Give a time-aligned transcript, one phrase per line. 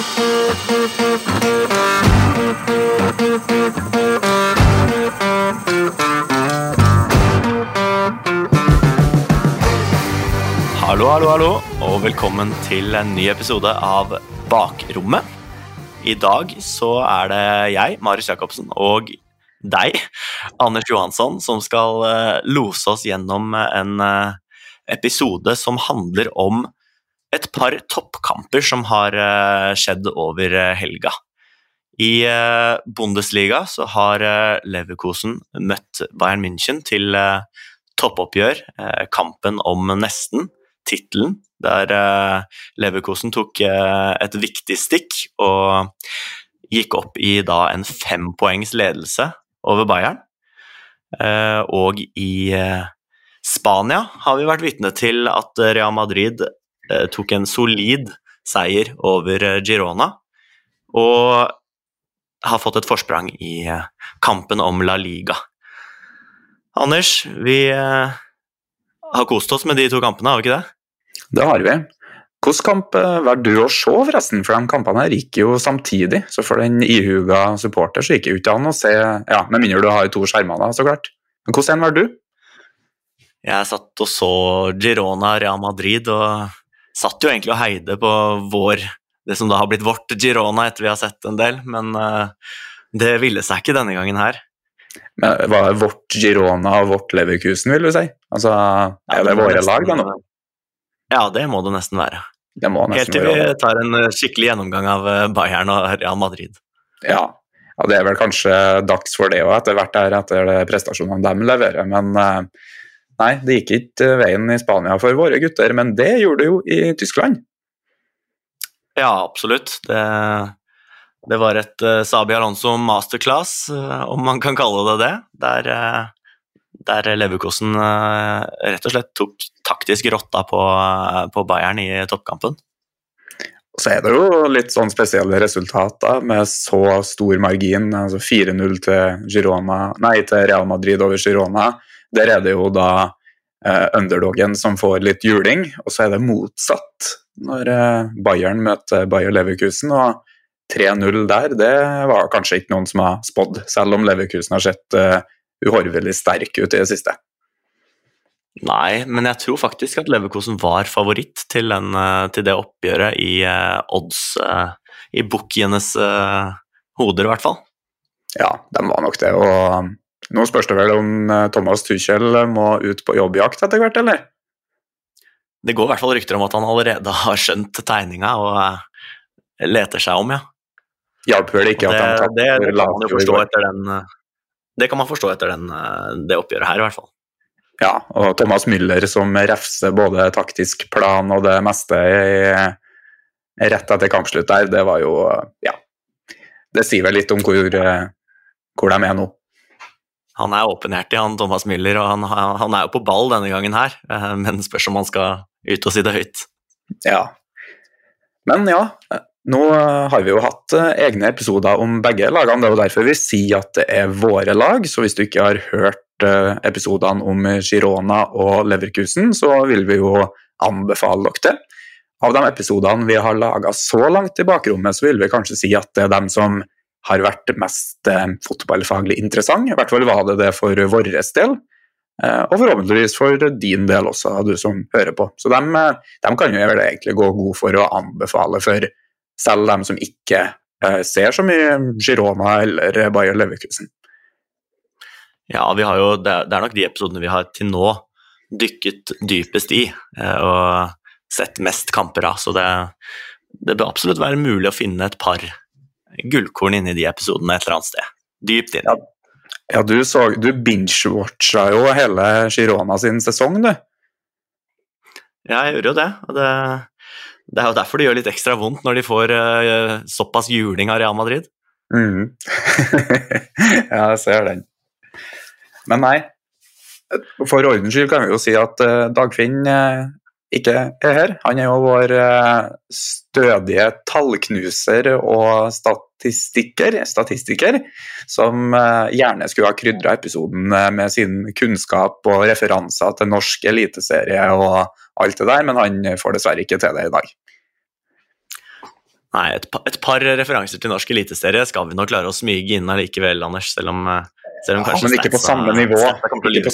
[0.00, 0.08] Hallo,
[11.04, 11.50] hallo, hallo,
[11.84, 14.16] og velkommen til en ny episode av
[14.48, 15.20] Bakrommet.
[16.08, 17.44] I dag så er det
[17.74, 19.12] jeg, Marius Jacobsen, og
[19.60, 20.00] deg,
[20.56, 24.32] Anders Johansson, som skal eh, lose oss gjennom en eh,
[24.96, 26.64] episode som handler om
[27.34, 31.12] et par toppkamper som har eh, skjedd over helga.
[32.00, 32.24] I
[32.96, 34.22] Bundesliga så har
[34.64, 37.12] Leverkosen møtt Bayern München til
[38.00, 38.62] toppoppgjør,
[39.12, 40.46] kampen om nesten
[40.88, 41.92] tittelen, der
[42.80, 45.92] Leverkosen tok et viktig stikk og
[46.72, 49.28] gikk opp i da en fempoengs ledelse
[49.68, 50.22] over Bayern.
[51.68, 52.32] Og i
[53.44, 56.40] Spania har vi vært vitne til at Real Madrid
[57.14, 58.10] tok en solid
[58.46, 60.10] seier over Girona,
[60.96, 61.52] og
[62.40, 63.68] har fått et forsprang i
[64.24, 65.36] kampen om La Liga.
[66.80, 70.76] Anders, vi har kost oss med de to kampene, har vi ikke det?
[71.30, 71.74] Det har vi.
[72.40, 74.40] Hvilken kamp var du å se, forresten?
[74.46, 76.22] For de kampene her gikk jo samtidig.
[76.32, 79.60] Så for den ihuga supporter så gikk det jo ikke an å se ja, Med
[79.60, 81.12] mindre du har to skjermer, da, så klart.
[81.44, 82.16] Men hvordan valgte du?
[83.44, 84.32] Jeg satt og så
[84.80, 86.48] Girona Real Madrid, og
[86.96, 88.12] satt jo egentlig og heide på
[88.52, 88.82] vår
[89.28, 92.32] Det som da har blitt vårt Girona etter vi har sett en del, men uh,
[92.96, 94.40] det ville seg ikke denne gangen her.
[95.20, 98.06] Men Hva er vårt Girona og vårt Leverkusen, vil du si?
[98.34, 98.50] Altså,
[99.12, 100.08] Er det våre lag, da nå?
[101.10, 102.22] Ja, det må det nesten være.
[102.60, 105.86] Det må nesten Helt til vi tar en eh, skikkelig gjennomgang av eh, Bayern og
[106.00, 106.58] Real Madrid.
[107.06, 107.22] Ja,
[107.76, 108.52] ja det er vel kanskje
[108.86, 111.86] dags for det òg etter hvert der, etter prestasjonene de leverer.
[111.90, 112.68] Men eh,
[113.20, 116.60] nei, det gikk ikke veien i Spania for våre gutter, men det gjorde det jo
[116.64, 117.42] i Tyskland.
[118.98, 119.78] Ja, absolutt.
[119.86, 120.00] Det,
[121.30, 125.12] det var et uh, Sabi Alonso masterclass, uh, om man kan kalle det det.
[125.40, 126.08] Der uh,
[126.86, 128.42] der Leverkosen eh,
[128.72, 132.56] rett og slett tok taktisk rotta på, eh, på Bayern i toppkampen.
[133.80, 137.92] Så er det jo litt sånn spesielle resultater med så stor margin.
[137.94, 141.70] altså 4-0 til, til Real Madrid over Girona.
[142.16, 142.90] Der er det jo da
[143.64, 149.06] eh, underdogen som får litt juling, og så er det motsatt når eh, Bayern møter
[149.10, 149.94] Bayer Leverkusen.
[149.94, 150.26] og
[150.70, 151.74] 3-0 der, det
[152.06, 155.18] var kanskje ikke noen som har spådd, selv om Leverkusen har sett eh,
[155.66, 157.16] uhorvelig sterk ut i det siste.
[158.66, 163.18] Nei, men jeg tror faktisk at Leverkosen var favoritt til, den, eh, til det oppgjøret
[163.22, 164.74] i uh, odds uh,
[165.14, 166.50] I bookienes uh,
[167.00, 167.60] hoder, i hvert fall.
[168.36, 169.30] Ja, de var nok det.
[169.34, 169.94] Og
[170.30, 174.26] nå spørs det vel om Thomas Tuchel må ut på jobbjakt etter hvert, eller?
[175.60, 180.02] Det går i hvert fall rykter om at han allerede har skjønt tegninga og leter
[180.02, 180.40] seg om, ja.
[181.28, 184.00] Hjalp vel ikke det, at han tapte det, det
[184.80, 187.10] det kan man forstå etter den, eh, det oppgjøret her, i hvert fall.
[187.80, 192.54] Ja, og Thomas Müller som refser både taktisk plan og det meste i,
[193.60, 195.14] rett etter kampslutt der, det var jo
[195.64, 195.76] Ja.
[196.72, 197.56] Det sier vel litt om hvor,
[198.78, 199.24] hvor de er nå.
[200.38, 202.26] Han er åpenhjertig, han Thomas Müller, og han,
[202.60, 205.88] han, er jo på ball denne gangen her, eh, men spørs om han skal ut
[205.88, 206.44] og si det høyt.
[207.04, 207.24] Ja.
[208.48, 208.84] Men ja,
[209.50, 209.60] nå
[210.12, 213.16] har vi jo hatt eh, egne episoder om begge lagene, det er jo derfor vi
[213.18, 214.86] sier at det er våre lag.
[214.88, 220.00] Så hvis du ikke har hørt eh, episodene om Girona og Leverkusen, så vil vi
[220.00, 220.14] jo
[220.64, 221.56] anbefale dere det.
[222.20, 225.70] Av de episodene vi har laga så langt i bakrommet, så vil vi kanskje si
[225.76, 226.60] at det er dem som
[227.08, 228.08] har vært mest
[228.44, 229.70] fotballfaglig interessant.
[229.70, 231.54] I hvert fall var det det for vår del.
[232.20, 235.30] Og forhåpentligvis for din del også, du som hører på.
[235.40, 235.60] Så de,
[236.26, 238.84] dem kan jo egentlig gå god for å anbefale for
[239.40, 240.42] selv dem som ikke
[240.84, 243.88] eh, ser så mye Girona eller Bayer Leverkusen.
[245.50, 247.94] Ja, jo, det, er nok de episodene vi har til nå
[248.60, 250.94] dykket dypest i eh, og
[251.30, 252.38] sett mest kamper av.
[252.42, 252.66] Så det,
[253.66, 255.42] det bør absolutt være mulig å finne et par
[256.32, 258.12] gullkorn inni de episodene et eller annet sted.
[258.50, 258.88] Dypt inn.
[258.88, 258.96] Ja,
[259.76, 259.96] ja du,
[260.40, 263.72] du binge-watcha jo hele Girona sin sesong, du.
[265.48, 266.08] Ja, jeg gjorde jo det.
[266.28, 266.48] Og det,
[267.50, 270.92] det er jo derfor det gjør litt ekstra vondt når de får uh, såpass juling
[270.92, 271.48] av Real Madrid.
[271.94, 272.36] Mm.
[273.90, 274.62] ja, jeg ser den.
[275.90, 276.18] Men nei,
[277.48, 280.06] for ordens skyld kan vi jo si at uh, Dagfinn uh,
[280.50, 280.72] ikke
[281.06, 281.32] er her.
[281.44, 282.12] Han er jo vår
[282.90, 287.78] stødige tallknuser og statistiker, statistiker
[288.26, 288.74] som
[289.14, 294.90] gjerne skulle ha krydra episoden med sin kunnskap og referanser til norsk eliteserie og
[295.22, 297.30] alt det der, men han får dessverre ikke til det i dag.
[299.30, 302.80] Nei, et, par, et, par referanser til norsk eliteserie skal vi nok klare å smyge
[302.80, 304.24] inn allikevel, Anders, selv om, eh,
[304.66, 306.00] selv om ja, Men ikke på samme nivå.
[306.02, 306.72] Ikke på,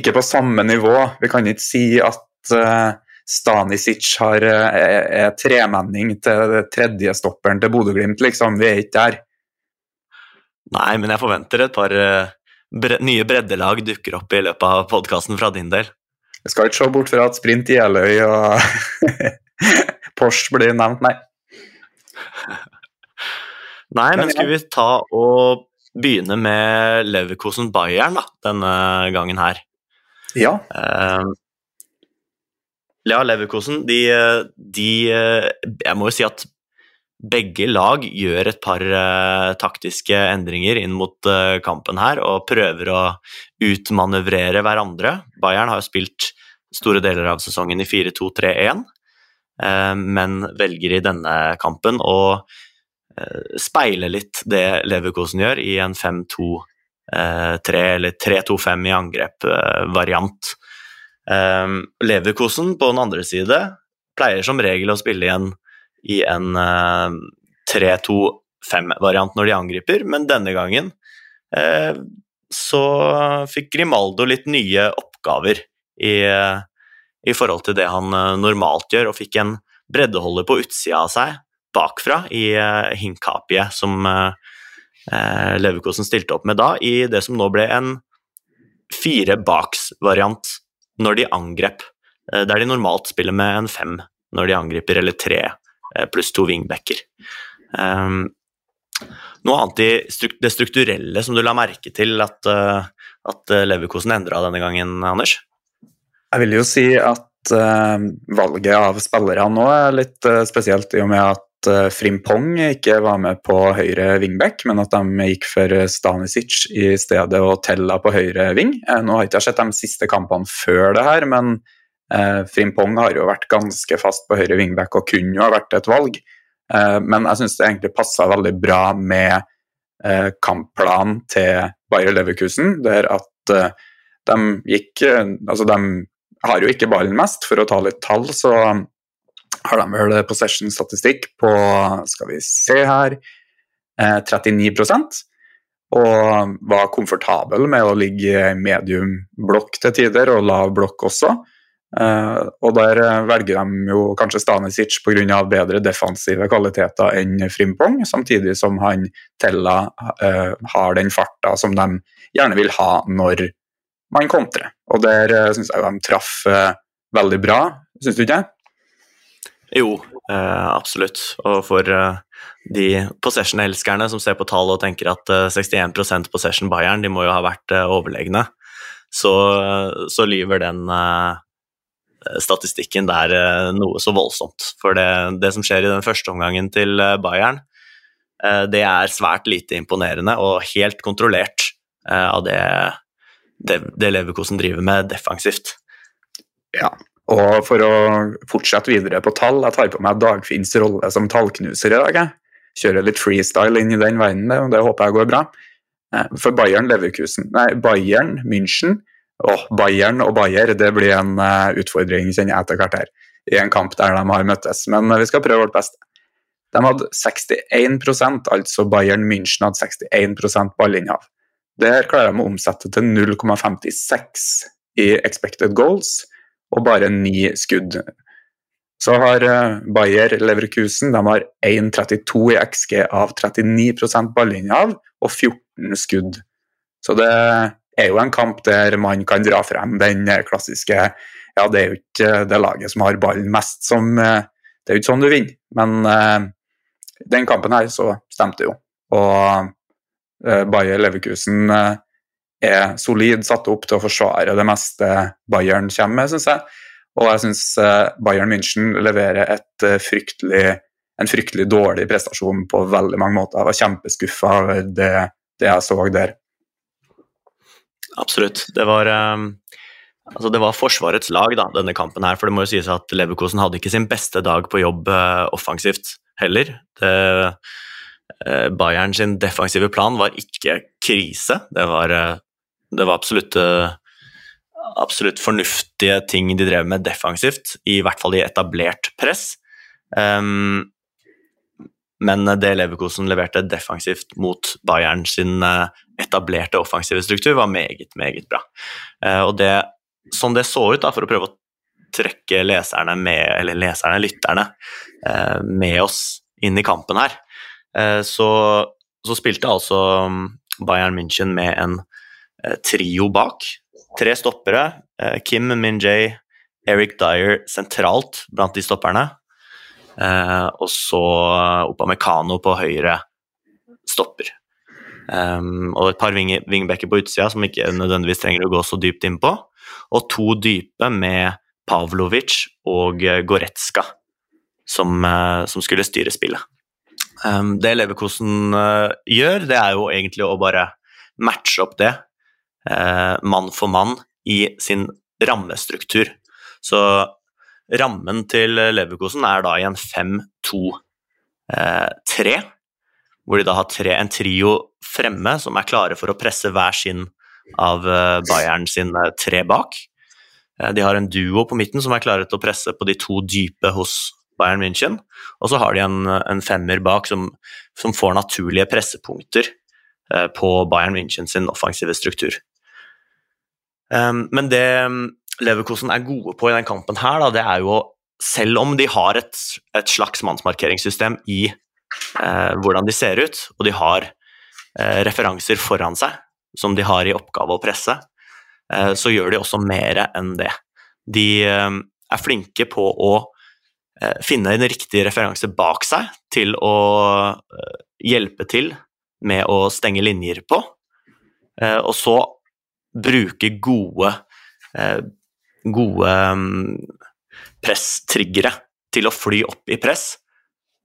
[0.00, 0.96] ikke på, samme nivå.
[1.22, 2.18] Vi kan ikke si at
[2.56, 2.96] uh,
[3.28, 8.56] Stanisic har, er, er tremenning til tredjestopperen til Bodø-Glimt, liksom.
[8.60, 9.18] Vi er ikke der.
[10.76, 12.32] Nei, men jeg forventer et par uh,
[12.68, 15.88] bre nye breddelag dukker opp i løpet av podkasten fra din del.
[16.44, 19.22] Jeg skal ikke se bort fra at Sprint Jeløy og
[20.18, 21.14] Porsche blir nevnt, nei.
[23.96, 25.66] Nei, men skal vi ta og
[25.98, 28.72] begynne med Leverkosen Bayern da, denne
[29.14, 29.60] gangen her?
[30.38, 30.58] Ja.
[30.72, 31.32] Uh,
[33.10, 33.98] ja, Leverkosen, de,
[34.56, 36.46] de, Jeg må jo si at
[37.18, 42.90] begge lag gjør et par uh, taktiske endringer inn mot uh, kampen her og prøver
[42.94, 43.00] å
[43.64, 45.16] utmanøvrere hverandre.
[45.42, 46.30] Bayern har jo spilt
[46.74, 48.84] store deler av sesongen i 4-2-3-1,
[49.64, 52.18] uh, men velger i denne kampen å
[53.58, 60.52] speile litt det Leverkosen gjør, i en 5-2-3 eller 3-2-5 i angrep-variant.
[61.28, 63.58] Leverkosen på den andre side
[64.18, 65.50] pleier som regel å spille igjen
[66.08, 67.16] i en uh, eh,
[67.72, 70.92] 3-2-5-variant når de angriper, men denne gangen
[71.56, 71.92] uh,
[72.48, 72.84] så
[73.50, 75.60] fikk Grimaldo litt nye oppgaver
[76.00, 76.62] i, uh,
[77.26, 79.58] i forhold til det han normalt gjør, og fikk en
[79.92, 81.36] breddeholder på utsida av seg
[81.76, 84.06] bakfra i uh, Hinkapie, som
[85.08, 87.94] Leverkosen stilte opp med da, i det som nå ble en
[88.92, 90.50] fire baks-variant
[90.98, 91.82] når de angrep,
[92.28, 93.94] der de normalt spiller med en fem
[94.36, 95.38] når de angriper, eller tre
[95.96, 97.00] Eh, pluss to wingbacker.
[97.78, 98.28] Um,
[99.46, 99.90] noe annet i
[100.42, 102.88] det strukturelle som du la merke til at, uh,
[103.28, 105.38] at eh, Leverkosen endra denne gangen, Anders?
[106.28, 111.22] Jeg vil jo si at valget av spillere nå er litt spesielt, i og med
[111.22, 116.92] at Frimpong ikke var med på høyre wingback, men at de gikk for Stanisic i
[117.00, 118.76] stedet og Tella på høyre wing.
[118.86, 121.58] Nå har jeg ikke sett de siste kampene før det her, men
[122.14, 125.76] Eh, Frimpong har jo vært ganske fast på høyre wingback og kunne jo ha vært
[125.76, 126.18] et valg.
[126.72, 129.34] Eh, men jeg syns det egentlig passa veldig bra med
[130.04, 133.74] eh, kampplanen til Bayer Leverkusen, der at eh,
[134.28, 134.38] de
[134.68, 138.54] gikk eh, Altså, de har jo ikke ballen mest, for å ta litt tall, så
[139.68, 141.50] har de vel possession-statistikk på
[142.10, 143.18] Skal vi se her
[143.98, 145.08] 39 eh,
[145.98, 149.14] og var komfortabel med å ligge medium
[149.48, 151.32] blokk til tider, og lav blokk også.
[151.88, 155.38] Uh, og der uh, velger de jo kanskje Stanisic pga.
[155.48, 159.06] bedre defensive kvaliteter enn Frimpong, samtidig som han
[159.40, 159.88] Tella
[160.74, 162.02] har den farta som de
[162.36, 163.46] gjerne vil ha når
[164.12, 164.74] man kontrer.
[164.92, 166.44] Og der uh, syns jeg de traff
[167.16, 167.60] veldig bra,
[168.04, 168.42] syns du ikke?
[169.76, 169.98] Jo,
[170.28, 171.20] absolutt.
[171.44, 171.84] Og for
[172.72, 172.86] de
[173.24, 177.42] possession-elskerne som ser på tall og tenker at 61% possession Bayern, de må jo ha
[177.44, 178.46] vært overlegne,
[179.12, 179.34] så,
[180.08, 180.88] så lyver den
[182.42, 184.72] statistikken der eh, noe så voldsomt.
[184.82, 185.08] For det,
[185.42, 187.62] det, som skjer i den første omgangen til eh, Bayern,
[188.44, 191.72] eh, det er svært lite imponerende og helt kontrollert
[192.08, 192.56] av det,
[193.68, 195.74] det, det Leverkosen driver med defensivt.
[196.72, 196.88] Ja,
[197.28, 197.92] og for å
[198.48, 202.16] fortsette videre på tall, jeg tar på meg Dagfinns rolle som tallknuser i dag.
[202.16, 202.34] Jeg.
[202.78, 205.42] Kjører litt freestyle inn i den verdenen, og det håper jeg går bra.
[206.40, 209.02] For Bayern Leverkusen, nei, Bayern München
[209.44, 213.10] Åh, Bayern og Bayer det blir en uh, utfordring kjenner jeg etter hvert her,
[213.52, 214.80] i en kamp der de har møttes.
[214.90, 216.00] Men uh, vi skal prøve vårt beste.
[216.74, 221.22] De hadde 61% altså Bayern München hadde 61 ballinnehav.
[221.78, 224.48] Der klarer de å omsette til 0,56
[224.98, 226.24] i expected goals
[226.74, 227.98] og bare ni skudd.
[228.98, 235.98] Så har uh, Bayer Leverkusen de har 1,32 i XG av 39% ballinnehav og 14
[235.98, 236.40] skudd.
[237.04, 240.96] Så det er jo en kamp der man kan dra frem den klassiske
[241.58, 244.44] Ja, det er jo ikke det laget som har ballen mest som eh,
[244.82, 245.96] Det er jo ikke sånn du vinner, men
[247.28, 248.72] den kampen her så stemte jo.
[249.12, 249.72] Og
[250.72, 251.68] Bayer Leverkusen
[252.64, 255.08] er solid satt opp til å forsvare det meste
[255.50, 256.62] Bayern kommer med, syns jeg.
[257.18, 257.62] Og jeg syns
[258.22, 260.76] Bayern München leverer et fryktelig,
[261.18, 263.58] en fryktelig dårlig prestasjon på veldig mange måter.
[263.58, 265.14] Jeg var kjempeskuffa over det,
[265.58, 266.36] det jeg så der.
[268.18, 268.64] Absolutt.
[268.74, 269.50] Det var, um,
[270.30, 272.38] altså det var Forsvarets lag, da, denne kampen her.
[272.38, 275.10] For det må jo sies at Leverkosen hadde ikke sin beste dag på jobb
[275.54, 276.76] offensivt heller.
[277.00, 277.12] Det,
[278.78, 281.64] Bayern sin defensive plan var ikke krise.
[281.74, 282.14] Det var,
[282.96, 283.56] det var absolutt,
[284.96, 289.50] absolutt fornuftige ting de drev med defensivt, i hvert fall i etablert press.
[290.16, 290.88] Um,
[292.24, 295.62] men det Leverkosen leverte defensivt mot Bayern sin
[296.18, 298.58] etablerte offensive struktur, var meget, meget bra.
[299.46, 299.70] Og det,
[300.34, 301.54] sånn det så ut, da, for å prøve å
[302.18, 304.66] trekke leserne med, eller leserne, lytterne,
[305.62, 307.38] med oss inn i kampen her,
[308.26, 308.48] så,
[309.22, 310.44] så spilte altså mm,
[310.88, 312.00] Bayern München med en
[312.84, 313.66] trio bak.
[314.18, 314.84] Tre stoppere.
[315.46, 316.32] Kim Min-Jay,
[316.88, 319.24] Eric Dyer sentralt blant de stopperne.
[320.18, 321.20] Eh, og så
[321.92, 323.20] Opamecano på høyre
[324.08, 324.54] stopper.
[325.28, 329.50] Og et par vingbekker på utsida som ikke nødvendigvis trenger å gå så dypt innpå.
[330.16, 334.06] Og to dype med Pavlovic og Goretzka
[334.88, 335.20] som,
[335.68, 336.64] som skulle styre spillet.
[337.84, 338.72] Det Leverkosen
[339.28, 340.86] gjør, det er jo egentlig å bare
[341.44, 342.14] matche opp det,
[342.88, 344.14] mann for mann,
[344.48, 345.08] i sin
[345.44, 346.30] rammestruktur.
[346.80, 346.98] Så
[348.00, 350.98] rammen til Leverkosen er da i en 5-2-3,
[351.72, 352.62] eh,
[353.48, 356.96] hvor de da har tre, en trio fremme som er klare for å presse hver
[356.96, 357.26] sin
[357.80, 359.96] av eh, Bayern sine tre bak.
[360.80, 363.16] Eh, de har en duo på midten som er klare til å presse på de
[363.20, 365.20] to dype hos Bayern München.
[365.62, 367.48] Og så har de en, en femmer bak som,
[367.98, 369.64] som, får naturlige pressepunkter
[370.28, 372.52] på Bayern München sin offensive struktur.
[374.08, 374.86] Men det
[375.64, 377.98] Leverkosen er gode på i den kampen her, da, det er jo
[378.38, 379.56] Selv om de har et,
[379.98, 386.14] et slags mannsmarkeringssystem i eh, hvordan de ser ut, og de har eh, referanser foran
[386.14, 386.36] seg
[386.78, 388.14] som de har i oppgave å presse,
[388.94, 390.70] eh, så gjør de også mer enn det.
[391.26, 391.98] De eh,
[392.30, 393.32] er flinke på å
[394.22, 396.94] eh, finne en riktig referanse bak seg til å
[397.58, 398.92] eh, hjelpe til
[399.42, 400.78] med å stenge linjer på,
[401.78, 402.32] og så
[403.24, 404.32] bruke gode
[405.92, 406.96] gode um,
[407.84, 408.72] presstriggere
[409.14, 410.36] til å fly opp i press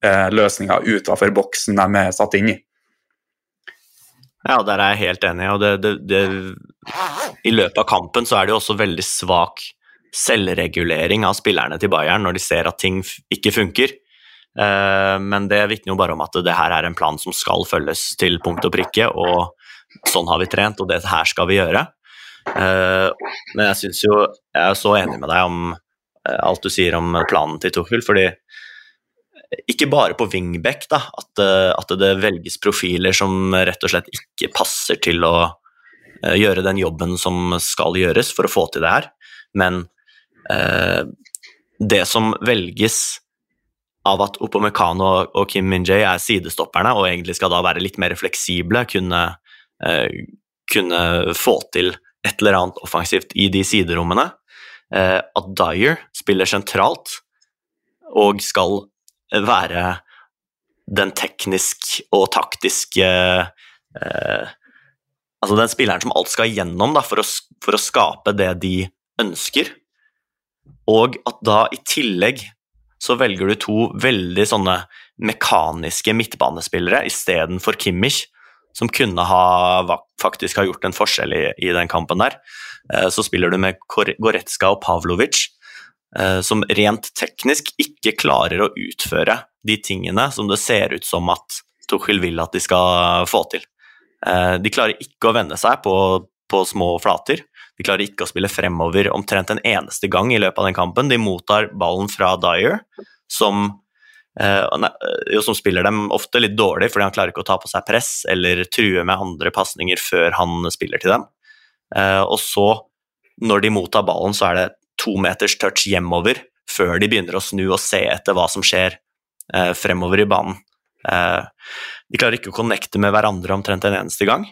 [0.04, 2.56] eh, løsninger utenfor boksen de er satt inn i.
[4.46, 5.48] Ja, der er jeg helt enig.
[5.50, 6.22] og det, det, det,
[7.44, 9.62] I løpet av kampen så er det jo også veldig svak
[10.16, 13.02] selvregulering av spillerne til Bayern når de ser at ting
[13.32, 13.94] ikke funker.
[14.56, 17.66] Uh, men det vitner jo bare om at det her er en plan som skal
[17.68, 19.52] følges til punkt og prikke, og
[20.08, 21.84] sånn har vi trent, og det her skal vi gjøre.
[22.46, 23.10] Uh,
[23.56, 26.94] men jeg syns jo Jeg er så enig med deg om uh, alt du sier
[26.94, 28.28] om planen til Tuchel, fordi
[29.70, 34.08] ikke bare på wingback da, at, eh, at, det velges profiler som rett og slett
[34.10, 35.34] ikke passer til å
[36.22, 39.08] gjøre den jobben som skal gjøres for å få til det her,
[39.56, 39.84] men
[40.50, 41.02] uh,
[41.80, 43.20] det som velges
[44.06, 48.14] av at Opomekano og Kim Min-jae er sidestopperne og egentlig skal da være litt mer
[48.18, 49.22] fleksible, kunne,
[49.84, 50.08] uh,
[50.72, 51.02] kunne
[51.36, 51.92] få til
[52.26, 54.32] et eller annet offensivt i de siderommene.
[54.90, 57.10] at Dyer spiller sentralt
[58.14, 58.84] og skal
[59.34, 59.96] være
[60.86, 64.54] den teknisk og taktiske eh,
[65.46, 67.26] Altså den spilleren som alt skal igjennom da, for, å,
[67.62, 68.76] for å skape det de
[69.22, 69.70] ønsker.
[70.90, 72.42] Og at da i tillegg
[73.02, 74.78] så velger du to veldig sånne
[75.22, 78.24] mekaniske midtbanespillere istedenfor Kimmich,
[78.76, 82.40] som kunne ha faktisk ha gjort en forskjell i, i den kampen der.
[82.92, 85.46] Eh, så spiller du med Goretzka og Pavlovic,
[86.18, 91.28] Eh, som rent teknisk ikke klarer å utføre de tingene som det ser ut som
[91.32, 93.64] at Tuchel vil at de skal få til.
[94.26, 95.94] Eh, de klarer ikke å vende seg på,
[96.50, 97.44] på små flater.
[97.76, 101.12] De klarer ikke å spille fremover omtrent en eneste gang i løpet av den kampen.
[101.12, 102.80] De mottar ballen fra Dyer,
[103.30, 103.68] som,
[104.40, 104.88] eh,
[105.34, 107.86] jo, som spiller dem ofte litt dårlig fordi han klarer ikke å ta på seg
[107.88, 111.30] press eller true med andre pasninger før han spiller til dem.
[112.26, 112.64] Og så,
[113.46, 114.64] når de mottar ballen, så er det
[114.98, 118.98] to meters touch hjemover før de begynner å snu og se etter hva som skjer
[119.54, 120.58] eh, fremover i banen.
[121.06, 121.72] Eh,
[122.10, 124.46] de klarer ikke å connecte med hverandre omtrent en eneste gang.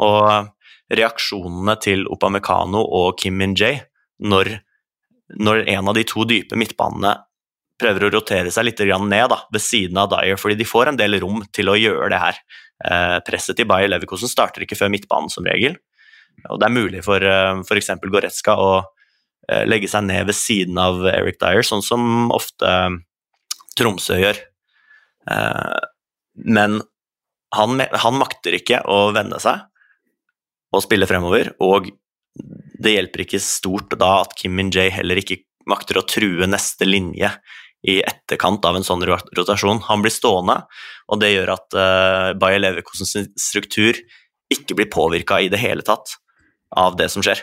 [0.00, 0.50] Og
[0.90, 3.84] reaksjonene til Opamecano og Kim Min-jae
[4.26, 4.52] når,
[5.38, 7.14] når, en av de to dype midtbanene
[7.80, 10.98] prøver å rotere seg litt ned da, ved siden av Dyer, fordi de får en
[11.00, 12.40] del rom til å gjøre det her.
[12.84, 15.78] Eh, presset til Bayer Leverkosen starter ikke før midtbanen som regel.
[16.50, 17.90] Og det er mulig for uh, f.eks.
[18.00, 18.70] Goretzka å
[19.50, 22.98] Eh, legge seg ned ved siden av Eric Dyer, sånn som ofte eh,
[23.78, 24.38] Tromsø gjør.
[26.34, 26.80] Men
[27.56, 29.66] han, han, makter ikke å vende seg
[30.70, 31.90] og spille fremover, og
[32.80, 37.32] det hjelper ikke stort da at Kim Min-jae heller ikke makter å true neste linje
[37.90, 39.82] i etterkant av en sånn rotasjon.
[39.88, 40.60] Han blir stående,
[41.10, 43.98] og det gjør at uh, Bayer Leverkosens struktur
[44.52, 46.18] ikke blir påvirka i det hele tatt
[46.76, 47.42] av det som skjer.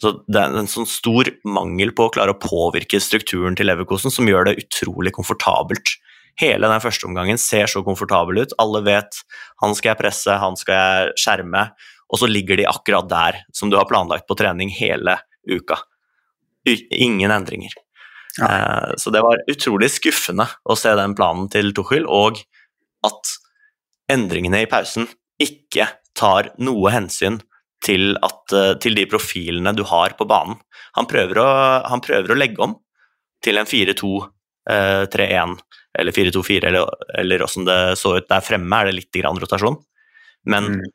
[0.00, 4.12] Så Det er en sånn stor mangel på å klare å påvirke strukturen til Leverkosen
[4.12, 5.92] som gjør det utrolig komfortabelt.
[6.40, 8.54] Hele den første omgangen ser så komfortabel ut.
[8.62, 9.22] Alle vet
[9.62, 11.66] han skal jeg presse, han skal jeg skjerme,
[12.10, 15.78] og så ligger de akkurat der som du har planlagt på trening hele uka.
[16.66, 17.74] Ingen endringer.
[18.38, 18.48] Ja.
[18.48, 22.40] Eh, så det var utrolig skuffende å se den planen til Tuchel, og
[23.06, 23.36] at
[24.10, 25.08] endringene i pausen
[25.40, 25.88] ikke
[26.18, 27.40] tar noe hensyn
[27.84, 30.58] til, at, eh, til, de profilene du har på banen.
[30.98, 31.48] Han prøver å,
[31.88, 32.76] han prøver å legge om
[33.44, 34.28] til en 4-2-3-1
[34.68, 35.54] eh,
[35.98, 39.78] eller 4-2-4, eller, eller åssen det så ut der fremme, er det litt grann rotasjon.
[40.48, 40.92] Men, mm.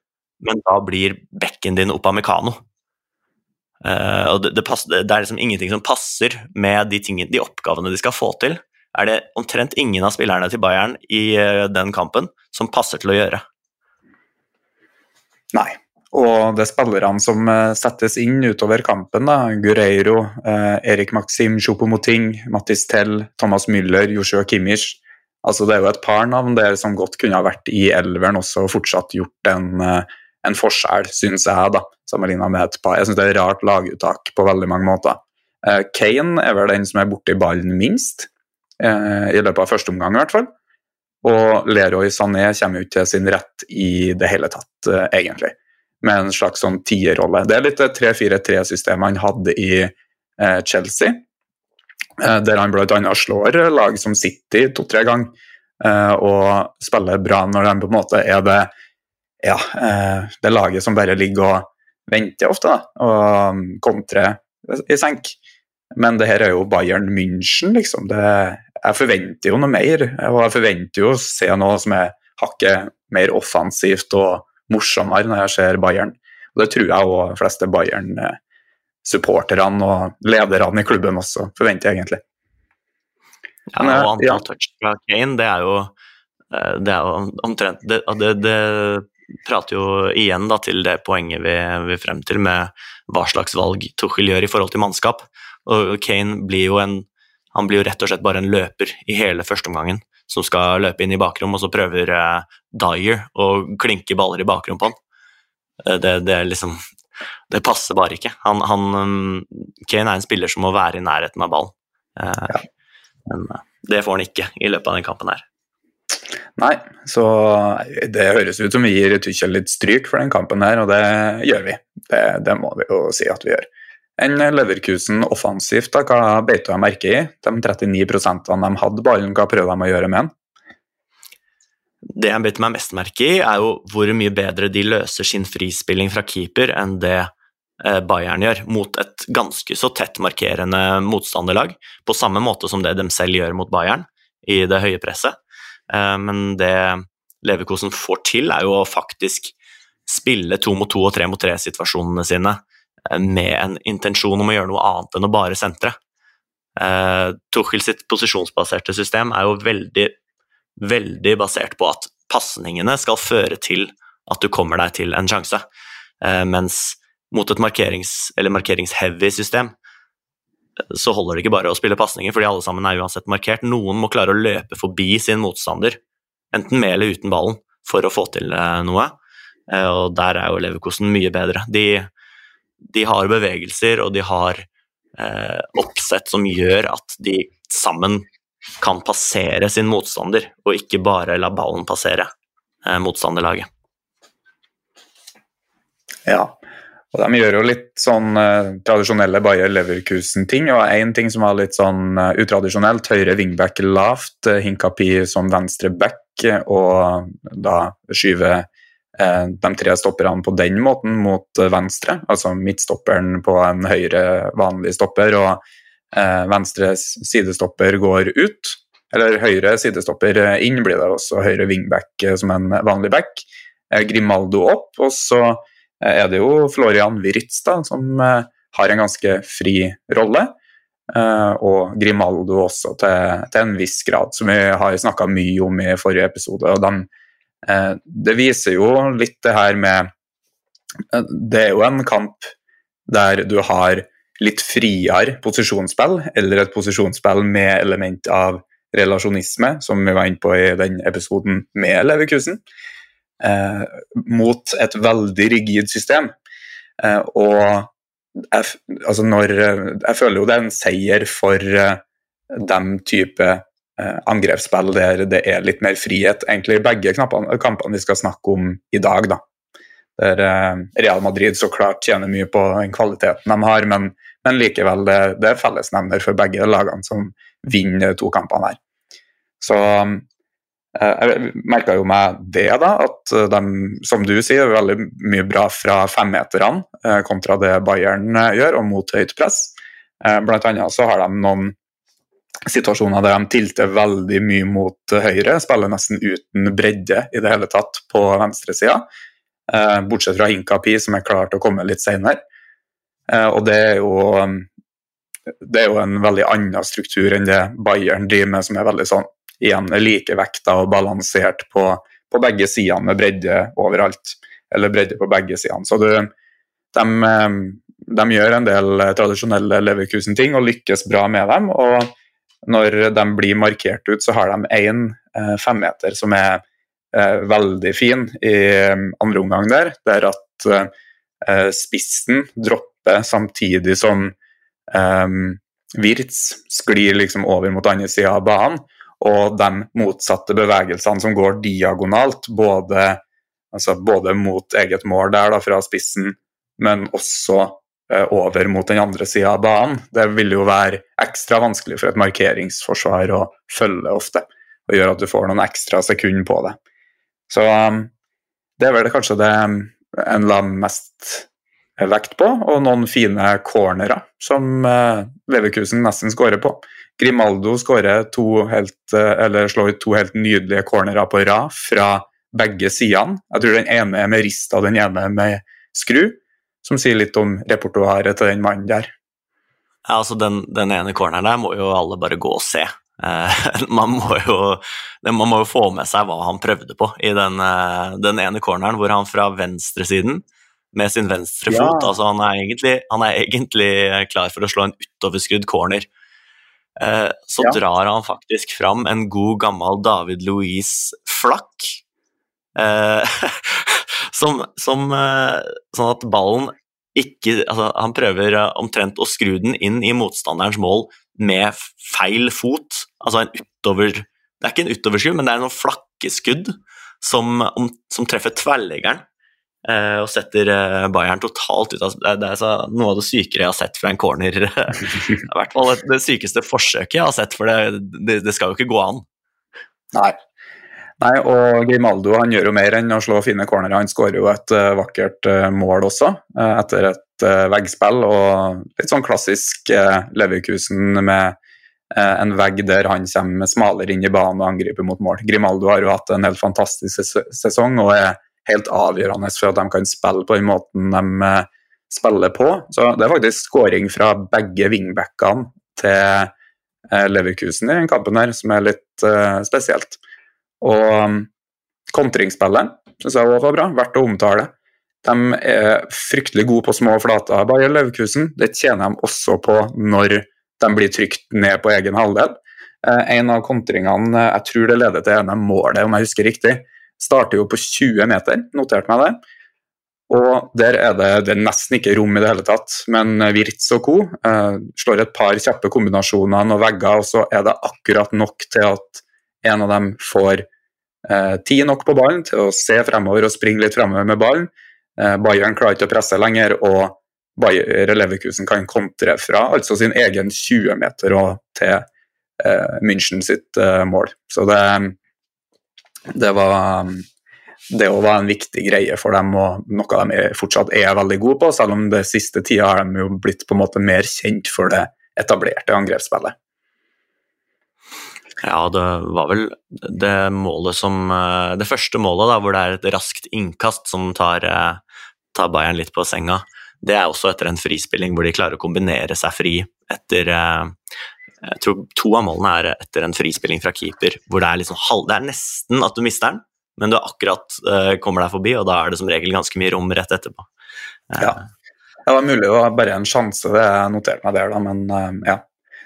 [0.48, 2.56] men da blir bekken din opp av Mekano.
[3.86, 7.42] Uh, og det, det, passer, det, er liksom ingenting som passer med de, tingene, de,
[7.44, 8.56] oppgavene de skal få til.
[8.96, 13.12] Er det omtrent ingen av spillerne til Bayern i uh, den kampen som passer til
[13.12, 13.42] å gjøre.
[15.56, 15.70] Nei,
[16.16, 19.28] og det er spillerne som eh, settes inn utover kampen.
[19.28, 24.94] da, Gureiro, eh, Erik Maxim Choupo-Moting, Mattis Tell, Thomas Müller, Joshua Kimmich.
[25.46, 28.40] Altså, det er jo et par navn der som godt kunne ha vært i elveren
[28.40, 30.16] også og fortsatt gjort en, eh,
[30.48, 32.98] en forskjell, syns jeg, da, sammenligna med et par.
[32.98, 35.20] Jeg syns det er rart laguttak på veldig mange måter.
[35.68, 38.30] Eh, Kane er vel den som er borti ballen minst.
[38.84, 40.48] eh, i løpet av første omgang, i hvert fall.
[41.26, 45.54] Og Leroy Sané kommer jo ikke til sin rett i det hele tatt, eh, egentlig.
[46.06, 47.46] Med en slags sånn tierrolle.
[47.48, 51.14] Det er litt det 3-4-3-systemet han hadde i eh, Chelsea,
[52.22, 53.14] eh, der han bl.a.
[53.16, 55.32] slår lag som City to-tre ganger.
[55.84, 58.60] Eh, og spiller bra når de på en måte er det
[59.44, 64.38] ja, eh, det laget som bare ligger og venter ofte, da, og kontrer
[64.90, 65.32] i senk.
[66.02, 68.08] Men det her er jo Bayern München, liksom.
[68.10, 68.22] Det,
[68.82, 70.04] jeg forventer jo noe mer.
[70.32, 75.38] Og jeg forventer jo å se noe som er hakket mer offensivt og morsommere når
[75.46, 76.12] jeg ser Bayern.
[76.56, 82.22] Og det tror jeg òg de fleste Bayern-supporterne og lederne i klubben også forventer, egentlig.
[83.74, 84.38] Ja, og antall ja.
[84.46, 85.74] touch fra Kane, det er jo,
[86.54, 87.12] eh, det er jo
[87.48, 88.60] omtrent det, det, det,
[89.42, 91.56] prater jo igjen da, til det poenget vi
[91.88, 92.70] vil frem til med
[93.10, 95.26] hva slags valg Tuchel gjør i forhold til mannskap.
[95.66, 96.94] Og Kane blir jo en
[97.56, 101.06] han blir jo rett og slett bare en løper i hele førsteomgangen som skal løpe
[101.06, 103.50] inn i bakrom, og så prøver uh, Dyer å
[103.82, 104.98] klinke baller i bakrom på han.
[105.86, 106.76] Uh, det, det, liksom
[107.52, 108.34] Det passer bare ikke.
[108.44, 109.42] Han, han um,
[109.88, 111.76] Kane er en spiller som må være i nærheten av ballen.
[112.20, 112.64] Uh, ja.
[113.32, 113.48] Men
[113.90, 115.46] det får han ikke i løpet av den kampen her.
[116.62, 116.74] Nei,
[117.10, 117.24] så
[118.12, 121.02] det høres ut som vi gir Tuchel litt stryk for den kampen her, og det
[121.50, 121.76] gjør vi.
[122.08, 123.66] Det, det må vi jo si at vi gjør
[124.22, 125.92] enn Leverkusen offensivt.
[125.94, 127.22] da, Hva beit du merke i?
[127.44, 130.34] De 39% de hadde ballen, hva prøvde de å gjøre med den?
[132.06, 135.46] Det jeg beit meg mest merke i, er jo hvor mye bedre de løser sin
[135.46, 141.74] frispilling fra keeper enn det eh, Bayern gjør, mot et ganske så tett markerende motstanderlag.
[142.06, 144.06] På samme måte som det de selv gjør mot Bayern
[144.48, 145.42] i det høye presset.
[145.92, 146.78] Eh, men det
[147.46, 149.52] Leverkosen får til, er jo å faktisk
[150.06, 152.54] spille to mot to og tre mot tre-situasjonene sine
[153.20, 155.94] med en intensjon om å gjøre noe annet enn å bare sentre.
[156.82, 160.08] Eh, Tuchel sitt posisjonsbaserte system er jo veldig,
[160.84, 163.88] veldig basert på at pasningene skal føre til
[164.32, 165.62] at du kommer deg til en sjanse.
[166.24, 166.98] Eh, mens
[167.36, 169.76] mot et markerings- eller markeringsheavy system
[170.92, 173.64] så holder det ikke bare å spille pasninger, fordi alle sammen er uansett markert.
[173.64, 175.96] Noen må klare å løpe forbi sin motstander,
[176.52, 179.06] enten med eller uten ballen, for å få til noe.
[179.72, 181.64] Og der er jo Leverkosten mye bedre.
[181.72, 182.04] De
[182.94, 184.62] de har bevegelser og de har
[185.20, 187.40] eh, oppsett som gjør at de
[187.72, 188.22] sammen
[188.82, 192.26] kan passere sin motstander, og ikke bare la ballen passere
[192.86, 193.70] eh, motstanderlaget.
[196.26, 196.46] Ja,
[197.14, 200.72] og de gjør jo litt sånn eh, tradisjonelle Bayer Leverkusen-ting.
[200.74, 205.52] Og én ting som var litt sånn uh, utradisjonelt, høyre wingback lavt, uh, Hinkapi som
[205.54, 206.24] venstre back,
[206.68, 207.30] og
[207.64, 207.78] da
[208.12, 208.75] skyver Eh,
[209.18, 214.24] de tre stopperne på den måten mot eh, venstre, altså midtstopperen på en høyre
[214.60, 215.52] vanlig stopper og
[216.16, 218.74] eh, venstre sidestopper går ut.
[219.16, 223.46] Eller høyre sidestopper inn blir det også, høyre wingback som en vanlig back.
[224.10, 225.54] Grimaldo opp, og så
[226.04, 229.86] er det jo Florian Wirtz da, som har en ganske fri
[230.18, 230.42] rolle.
[231.64, 235.94] Og Grimaldo også til, til en viss grad, som vi har snakka mye om i
[236.02, 236.74] forrige episode.
[236.74, 237.25] og de Eh,
[238.06, 240.12] det viser jo litt det her med
[241.14, 242.50] eh, Det er jo en kamp
[243.06, 244.04] der du har
[244.44, 248.60] litt friere posisjonsspill, eller et posisjonsspill med element av
[248.96, 252.60] relasjonisme, som vi var inne på i den episoden med Leverkusen,
[253.44, 253.84] eh,
[254.28, 256.32] mot et veldig rigid system.
[257.04, 257.56] Eh, og
[258.52, 258.66] jeg,
[259.08, 259.54] altså når,
[260.08, 261.98] jeg føler jo det er en seier for eh,
[262.72, 263.64] den type eh,
[264.02, 266.44] angrepsspill der det er litt mer frihet.
[266.50, 269.30] Egentlig i begge knappene, kampene vi skal snakke om i dag.
[269.32, 269.40] da.
[270.22, 274.12] Der eh, Real Madrid så klart tjener mye på den kvaliteten de har, men,
[274.48, 277.30] men likevel det, det er fellesnevner for begge lagene som
[277.72, 278.80] vinner to kampene her.
[279.64, 283.62] Så eh, jeg merka jo meg det, da, at de,
[284.08, 288.88] som du sier, er veldig mye bra fra femmeterne eh, kontra det Bayern gjør, og
[288.94, 289.68] mot høyt press.
[290.26, 291.74] Blant annet så har de noen
[292.70, 297.70] situasjoner der de tilter veldig mye mot høyre, spiller nesten uten bredde i det hele
[297.72, 299.00] tatt på venstresida.
[299.74, 302.46] Eh, bortsett fra Hinkapi, som er klar til å komme litt senere.
[303.32, 304.42] Eh, og det er, jo,
[305.62, 309.08] det er jo en veldig annen struktur enn det Bayern driver med, som er veldig
[309.10, 309.32] sånn
[309.64, 311.88] igjen likevekta og balansert på,
[312.32, 314.36] på begge sidene med bredde overalt.
[314.76, 315.88] Eller bredde på begge sidene.
[315.88, 316.10] Så du,
[316.98, 317.50] de, eh,
[318.20, 321.74] de, gjør en del tradisjonelle Leverkusen-ting og lykkes bra med dem.
[321.74, 322.14] og
[322.72, 326.62] når de blir markert ut, så har de én eh, femmeter som er
[327.16, 329.94] eh, veldig fin i eh, andre omgang der.
[330.06, 335.38] Det er at eh, spissen dropper samtidig som eh,
[335.96, 338.82] Wirtz sklir liksom over mot andre sida av banen,
[339.26, 343.14] og de motsatte bevegelsene som går diagonalt, både,
[343.74, 346.34] altså både mot eget mål der da, fra spissen,
[346.84, 347.74] men også eh,
[348.14, 349.98] over mot den andre sida av banen.
[350.14, 354.44] Det vil jo være ekstra vanskelig for et markeringsforsvar å følge ofte,
[354.86, 356.76] og gjøre at du får noen ekstra sekunder på det.
[357.52, 358.04] Så um,
[358.80, 361.48] det er vel kanskje det en la mest
[361.96, 366.76] vekt på, og noen fine cornerer som uh, Leverkusen nesten skårer på.
[367.22, 372.10] Grimaldo skårer to helt, eller slår to helt nydelige cornerer på rad fra
[372.56, 373.40] begge sidene.
[373.54, 375.64] Jeg tror den ene er med rist og den ene med
[375.96, 376.28] skru,
[376.86, 379.10] som sier litt om repertoaret til den mannen der.
[380.06, 382.84] Ja, altså den, den ene corneren der må jo alle bare gå og se.
[383.16, 383.64] Uh,
[383.98, 384.58] man, må jo,
[385.26, 387.62] man, må jo, få med seg hva han prøvde på i den,
[388.22, 390.44] den ene corneren, hvor han fra venstresiden
[390.96, 391.84] med sin venstre ja.
[391.84, 392.04] fot.
[392.04, 393.92] Altså, han, er egentlig, han, er egentlig,
[394.32, 396.08] klar for å slå en utoverskrudd corner.
[397.02, 397.74] Eh, så ja.
[397.76, 401.90] drar han faktisk fram en god, gammel David Louise-flakk.
[401.90, 402.05] Eh,
[404.40, 405.60] som, som eh,
[405.96, 406.72] Sånn at ballen
[407.16, 411.08] ikke altså, Han prøver eh, omtrent å skru den inn i motstanderens mål
[411.40, 411.76] med
[412.14, 413.06] feil fot.
[413.24, 416.74] Altså en utover Det er ikke en utoverskudd, men det er noen flakkeskudd
[417.24, 417.64] som,
[418.12, 419.24] som treffer tverrleggeren
[419.86, 423.70] Eh, og setter eh, Bayern totalt ut av Det er noe av det sykere jeg
[423.70, 424.56] har sett fra en corner.
[424.66, 428.80] I hvert fall det sykeste forsøket jeg har sett, for det, det, det skal jo
[428.80, 429.22] ikke gå an.
[430.18, 430.32] Nei.
[431.24, 433.96] Nei, og Grimaldo han gjør jo mer enn å slå fine cornerer.
[434.02, 437.22] Han skårer jo et uh, vakkert uh, mål også, uh, etter et
[437.72, 438.22] veggspill.
[438.24, 439.90] Og litt sånn klassisk
[440.40, 441.58] Leverkusen med
[442.16, 445.42] en vegg der han kommer smalere inn i banen og angriper mot mål.
[445.44, 448.38] Grimaldo har jo hatt en helt fantastisk ses sesong og er
[448.70, 451.52] helt avgjørende for at de kan spille på den måten de
[452.16, 452.70] spiller på.
[452.96, 455.68] Så Det er faktisk skåring fra begge wingbackene
[456.00, 459.28] til Leverkusen i den kampen her, som er litt
[459.68, 460.16] spesielt.
[460.84, 461.38] Og um,
[462.16, 464.68] kontringsspillet syns jeg òg var bra, verdt å omtale.
[465.26, 468.52] De er fryktelig gode på små flater, Bare Leverkusen.
[468.60, 470.36] Det tjener de også på når
[470.84, 472.52] de blir trykt ned på egen halvdel.
[473.06, 476.76] En av kontringene, jeg tror det leder til ene målet, om jeg husker riktig,
[477.22, 479.54] Starter jo på 20 meter, noterte meg det.
[480.36, 483.92] Og der er det, det er nesten ikke rom i det hele tatt, men Wirtz
[483.96, 484.16] og co.
[484.26, 488.88] Eh, slår et par kjappe kombinasjoner og vegger, og så er det akkurat nok til
[488.90, 489.22] at
[489.66, 490.64] en av dem får
[491.30, 494.68] eh, tid nok på ballen til å se fremover og springe litt fremover med ballen.
[495.22, 497.22] Eh, Bayern klarer ikke å presse lenger, og
[497.62, 503.80] Bayer Leverkusen kan kontre fra altså sin egen 20 meter og til eh, München sitt
[503.80, 504.34] eh, mål.
[504.52, 504.82] Så det,
[506.36, 507.14] det var
[507.90, 511.72] det var en viktig greie for dem, og noe de fortsatt er veldig gode på,
[511.76, 514.90] selv om det siste tida har de jo blitt på en måte mer kjent for
[514.90, 515.04] det
[515.38, 516.58] etablerte angrepsspillet.
[518.66, 519.02] Ja, det
[519.36, 519.68] var vel
[520.18, 521.30] det målet som
[521.78, 524.66] Det første målet, da, hvor det er et raskt innkast som tar,
[525.54, 526.64] tar Bayern litt på senga,
[527.06, 529.76] det er også etter en frispilling hvor de klarer å kombinere seg fri
[530.12, 530.50] etter
[531.66, 534.98] jeg tror to av målene er etter en frispilling fra keeper, hvor det er, liksom
[535.30, 536.60] det er nesten at du mister den,
[537.02, 537.78] men du akkurat
[538.22, 540.66] kommer deg forbi, og da er det som regel ganske mye rom rett etterpå.
[541.42, 541.56] Ja.
[542.26, 545.58] Det var mulig det var bare en sjanse, det noterte meg der, da, men ja.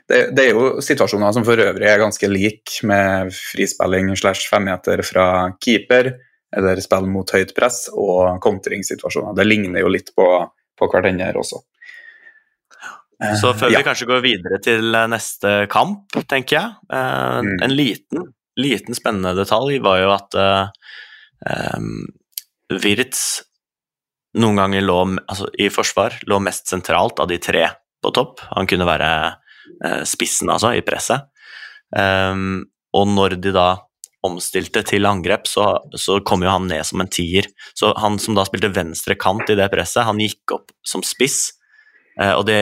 [0.10, 5.04] Det, det, er jo situasjoner som for øvrig er ganske like, med frispilling slash femmeter
[5.06, 5.28] fra
[5.62, 6.16] keeper,
[6.58, 9.36] eller spill mot høyt press, og kontringssituasjoner.
[9.38, 10.26] Det ligner jo litt på,
[10.80, 11.62] på hverandre også.
[13.40, 13.82] Så før ja.
[13.82, 17.58] vi kanskje går videre til eh, neste kamp, tenker jeg uh, mm.
[17.66, 20.94] En liten, liten, spennende detalj var jo at uh,
[21.76, 22.06] um,
[22.80, 23.42] Wirtz
[24.40, 27.66] noen ganger lå altså, i forsvar lå mest sentralt av de tre
[28.00, 28.40] på topp.
[28.54, 29.10] Han kunne være
[30.08, 31.30] spissen, altså, i presset.
[31.96, 33.70] Um, og når de da
[34.26, 37.48] omstilte til angrep, så, så, kom jo han ned som en tier.
[37.78, 41.54] Så han som da spilte venstre kant i det presset, han gikk opp som spiss.
[42.20, 42.60] og det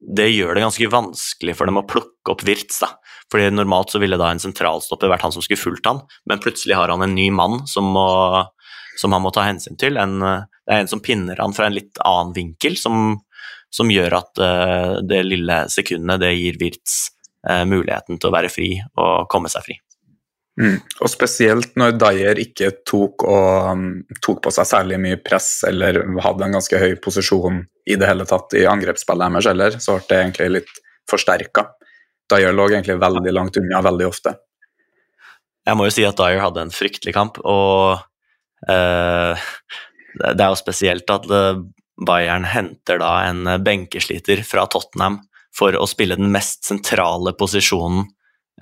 [0.00, 2.82] det gjør det ganske vanskelig for dem å plukke opp Wirtz.
[3.32, 6.76] Fordi Normalt så ville da en sentralstopper vært han som skulle fulgt han, men plutselig
[6.78, 8.06] har han en ny mann som, må,
[9.00, 9.98] som han må ta hensyn til.
[9.98, 13.16] En, det er en som pinner han fra en litt annen vinkel, som,
[13.72, 16.98] som gjør at uh, det lille sekundet det gir Wirtz
[17.48, 19.78] uh, muligheten til å være fri og komme seg fri.
[20.56, 20.78] Mm.
[21.04, 23.88] Og spesielt når Dyer ikke tok, og, um,
[24.24, 28.24] tok, på seg særlig mye press eller hadde en ganske høy posisjon i det hele
[28.28, 31.68] tatt i angrepsspillet deres heller, så ble det egentlig litt forsterka.
[32.32, 34.32] Dyer lå egentlig veldig langt unna veldig ofte.
[35.66, 38.00] Jeg må jo si at Dyer hadde en fryktelig kamp, og
[38.70, 39.46] uh,
[40.16, 41.28] det er jo spesielt at
[42.04, 45.20] Bayern henter da en benkesliter fra Tottenham
[45.56, 48.04] for å spille den mest sentrale posisjonen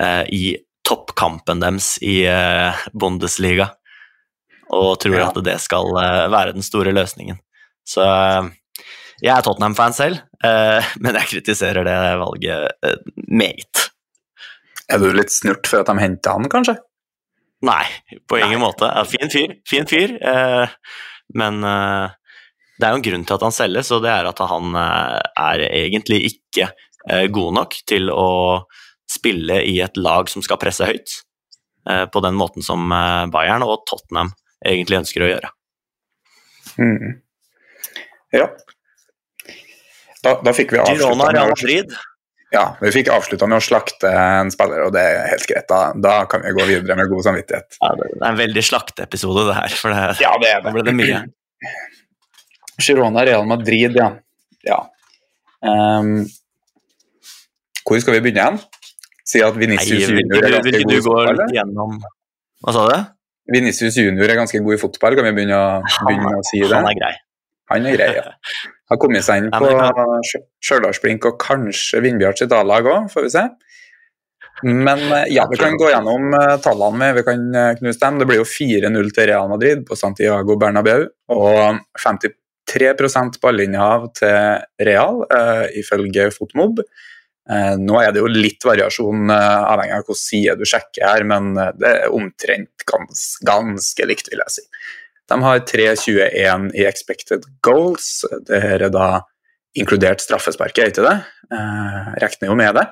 [0.01, 0.43] eh, i
[0.87, 3.73] toppkampen deres i eh, Bundesliga.
[4.71, 5.27] Og tror Ja.
[5.33, 7.41] at det skal eh, være den store løsningen.
[7.89, 8.53] Så eh,
[9.25, 13.89] jeg er Tottenham-fan selv, eh, men jeg kritiserer det valget eh, meget.
[14.93, 16.77] Er du litt snurt for at de henta han, kanskje?
[17.65, 17.85] Nei,
[18.29, 18.67] på ingen Nei.
[18.67, 18.91] måte.
[19.09, 20.19] Fin fyr, fin fyr.
[20.21, 20.75] Eh,
[21.41, 22.13] men eh,
[22.79, 25.21] det er jo en grunn til at han selges, og det er at han eh,
[25.45, 26.71] er egentlig ikke
[27.11, 28.29] eh, god nok til å
[29.11, 31.19] spille i et lag som skal presse høyt,
[31.91, 32.89] eh, på den måten som
[33.35, 34.33] Bayern og Tottenham
[34.65, 35.53] egentlig ønsker å gjøre.
[36.81, 37.21] Mm.
[38.35, 38.49] Ja.
[40.25, 42.03] Da, da fikk vi avslutta med, å-
[42.55, 45.67] ja, vi fikk med å slakte en spiller, og det er helt greit.
[45.69, 47.77] Da, da kan vi gå videre med god samvittighet.
[47.83, 49.75] Ja, det er en veldig slakteepisode, det her.
[49.79, 51.25] For det, Ja, det er nå ble det mye.
[52.81, 54.11] Girona, Real Madrid, ja.
[54.67, 54.79] ja.
[55.65, 56.25] Um,
[57.85, 58.63] hvor skal vi begynne igjen?
[59.25, 61.45] Si at Venicius Vinicius Junior er ganske god i fotball?
[61.55, 61.99] gjennom
[62.65, 62.97] Hva sa du?
[63.55, 65.69] Vinicius Junior er ganske god i fotball, kan vi begynne å,
[66.09, 66.73] begynne å si det?
[66.73, 67.13] Han er grei.
[67.73, 68.25] Han er grei, ja.
[68.93, 69.69] Har kommet seg inn på
[70.65, 73.45] Stjørdalsblink og kanskje Vindbjart sitt A-lag òg, får vi se.
[74.65, 78.21] Men eh, ja, vi kan gå gjennom eh, tallene med, vi kan eh, knuse dem.
[78.21, 81.81] Det blir jo 4-0 til Real Madrid på Santiago Bernabeu, og
[82.71, 86.81] 53% ballinnehav til Real, uh, ifølge Fotmob.
[87.45, 91.27] Uh, nå er det jo litt variasjon uh, avhengig av hvilken side du sjekker her,
[91.29, 94.67] men det er omtrent gans, ganske likt, vil jeg si.
[95.33, 98.25] De har 3,21 i expected goals.
[98.49, 99.09] Det her er da
[99.77, 101.17] inkludert straffesparket, ikke det?
[101.53, 102.89] Uh, regner jo med det.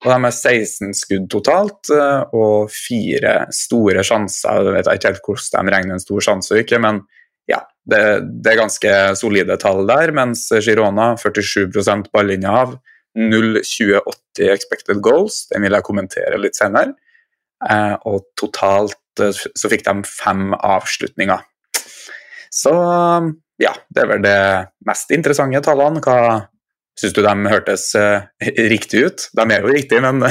[0.00, 1.90] Og de har 16 skudd totalt,
[2.32, 4.62] og fire store sjanser.
[4.64, 7.02] Jeg vet ikke helt hvordan de regner en stor sjanse og ikke, men
[7.88, 8.02] det,
[8.44, 10.12] det er ganske solide tall der.
[10.16, 12.76] Mens Girona 47% ballinnehav,
[13.18, 15.46] 0,28 expected goals.
[15.50, 16.94] Den vil jeg kommentere litt senere.
[17.60, 21.44] Eh, og totalt eh, så fikk de fem avslutninger.
[22.50, 22.72] Så
[23.60, 24.38] ja, det er vel det
[24.88, 26.02] mest interessante tallene.
[26.04, 26.46] Hva
[26.98, 28.28] syns du de hørtes eh,
[28.72, 29.28] riktig ut?
[29.36, 30.24] De er jo riktige, men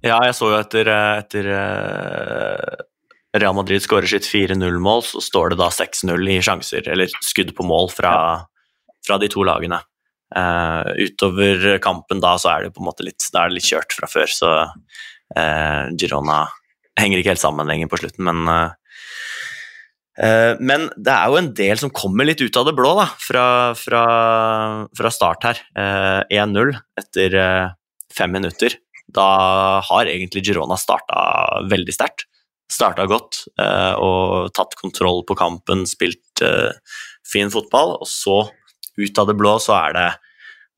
[0.00, 0.88] Ja, jeg så jo etter,
[1.20, 1.46] etter
[3.36, 7.66] Real Madrid skårer sitt 4-0-mål, så står det da 6-0 i sjanser, eller skudd på
[7.66, 8.14] mål fra,
[9.06, 9.78] fra de to lagene.
[10.30, 14.10] Uh, utover kampen da så er det på en måte litt, det litt kjørt fra
[14.10, 16.44] før, så uh, Girona
[16.98, 18.76] henger ikke helt sammen lenger på slutten, men uh,
[20.60, 23.44] men det er jo en del som kommer litt ut av det blå da, fra,
[23.78, 24.02] fra,
[24.98, 25.60] fra start her.
[25.80, 27.36] Eh, 1-0 etter
[28.12, 28.74] fem minutter.
[29.08, 32.26] Da har egentlig Girona starta veldig sterkt.
[32.70, 36.70] Starta godt eh, og tatt kontroll på kampen, spilt eh,
[37.26, 37.96] fin fotball.
[37.98, 38.44] Og så,
[39.00, 40.08] ut av det blå, så er det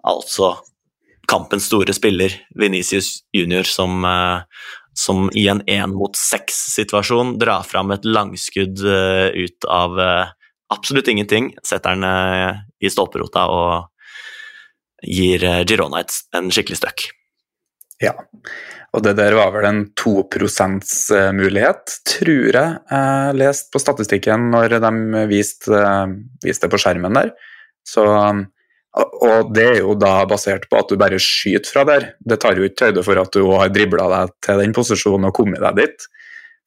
[0.09, 0.55] altså
[1.29, 4.65] kampens store spiller, Venicius Junior, som, eh,
[4.97, 9.97] som i en én mot seks-situasjon drar fram et langskudd ut av
[10.73, 11.55] absolutt ingenting.
[11.65, 13.89] Setter den i stolperota og
[15.01, 16.05] gir Girona
[16.37, 17.09] en skikkelig støkk.
[18.03, 18.17] Ja.
[18.93, 20.89] Og det der var vel en 2%
[21.33, 25.85] mulighet, tror jeg jeg leste på statistikken når de viste,
[26.45, 27.33] viste det på skjermen der.
[27.89, 32.11] Så, og det er jo da basert på at du bare skyter fra der.
[32.21, 35.39] Det tar jo ikke høyde for at du har dribla deg til den posisjonen og
[35.41, 36.11] kommet deg dit.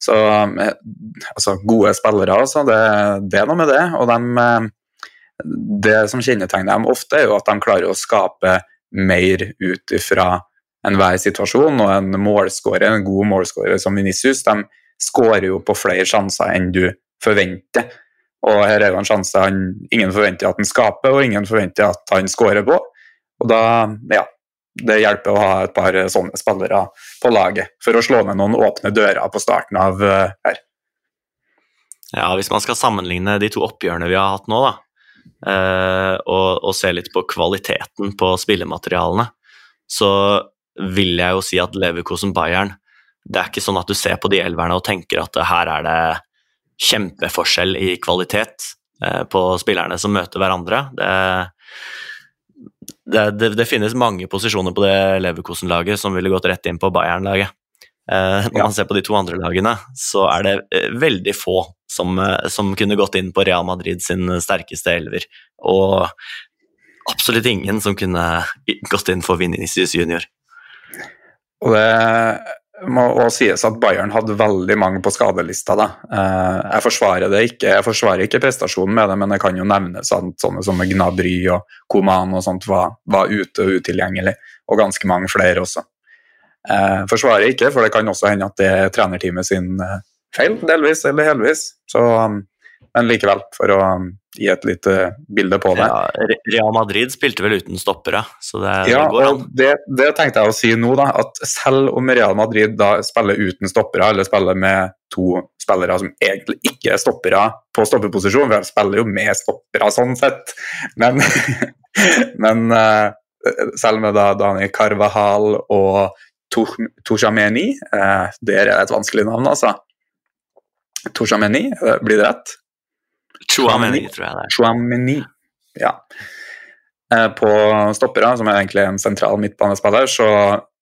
[0.02, 0.72] Så eh,
[1.34, 2.64] altså, gode spillere, altså.
[2.68, 2.80] Det,
[3.30, 3.84] det er noe med det.
[3.96, 5.46] Og de, eh,
[5.86, 8.58] det som kjennetegner dem ofte, er jo at de klarer å skape
[8.96, 10.28] mer ut ifra
[10.86, 14.62] enhver situasjon, og en målskårer, en god målskårer som Vinicius, de
[15.02, 16.84] skårer jo på flere sjanser enn du
[17.22, 17.90] forventer.
[18.46, 21.90] Og her er jo en sjanse han, ingen forventer at han skaper, og ingen forventer
[21.90, 22.78] at han skårer på.
[23.42, 23.60] Og da,
[24.12, 24.22] ja,
[24.76, 26.86] det hjelper å ha et par sånne spillere
[27.22, 30.60] på laget for å slå ned noen åpne dører på starten av eh, her.
[32.14, 34.74] Ja, hvis man skal sammenligne de to oppgjørene vi har hatt nå, da,
[35.50, 39.26] eh, og, og se litt på kvaliteten på spillematerialene,
[39.90, 40.10] så
[40.76, 42.74] vil jeg jo si at Leverkosen Bayern
[43.24, 45.86] Det er ikke sånn at du ser på de elverne og tenker at her er
[45.86, 46.00] det
[46.90, 48.68] kjempeforskjell i kvalitet
[49.02, 50.82] eh, på spillerne som møter hverandre.
[50.94, 51.10] Det,
[53.12, 56.92] det, det, det finnes mange posisjoner på det Leverkosen-laget som ville gått rett inn på
[56.94, 57.50] Bayern-laget.
[58.12, 61.64] Eh, når man ser på de to andre lagene, så er det eh, veldig få
[61.90, 62.20] som,
[62.52, 65.26] som kunne gått inn på Real Madrid sin sterkeste elver.
[65.64, 66.06] Og
[67.10, 68.44] absolutt ingen som kunne
[68.90, 70.26] gått inn for Vinicius Junior.
[71.66, 71.86] Og det,
[72.84, 75.76] må også sies at Bayern hadde veldig mange på skadelista.
[75.78, 75.86] da.
[76.12, 79.64] Eh, jeg forsvarer det ikke, jeg forsvarer ikke prestasjonen med det, men det kan jo
[79.68, 84.34] nevnes at sånne som Gnabry og Koman og sånt var, var ute og utilgjengelig,
[84.68, 85.86] og ganske mange flere også.
[86.66, 89.76] Jeg forsvarer ikke, for det kan også hende at det er trenerteamet sin
[90.34, 91.62] feil, delvis eller helvis.
[91.88, 93.80] Så, men likevel, for å
[94.40, 94.94] gi et lite
[95.36, 95.86] bilde på det.
[95.86, 99.42] Ja, Real Madrid spilte vel uten stoppere, så det, ja, det går an.
[99.48, 103.38] Det, det, tenkte jeg å si nå, da, at selv om Real Madrid da spiller
[103.38, 108.58] uten stoppere, eller spiller med to spillere som egentlig ikke er stoppere på stoppeposisjon, for
[108.58, 110.54] de spiller jo med stoppere sånn sett,
[111.00, 111.22] men,
[112.44, 113.10] men uh,
[113.78, 116.22] selv med da Dani Carvahal og
[117.06, 119.74] Toshameni, eh, det er et vanskelig navn, altså.
[121.14, 121.68] Toshameni,
[122.02, 122.54] blir det rett?
[123.44, 124.54] Chouameni, tror jeg det er.
[124.56, 125.18] Chouameni,
[125.80, 125.92] ja.
[127.14, 127.50] Eh, på
[127.94, 130.28] stoppere, som er egentlig en sentral midtbanespiller, så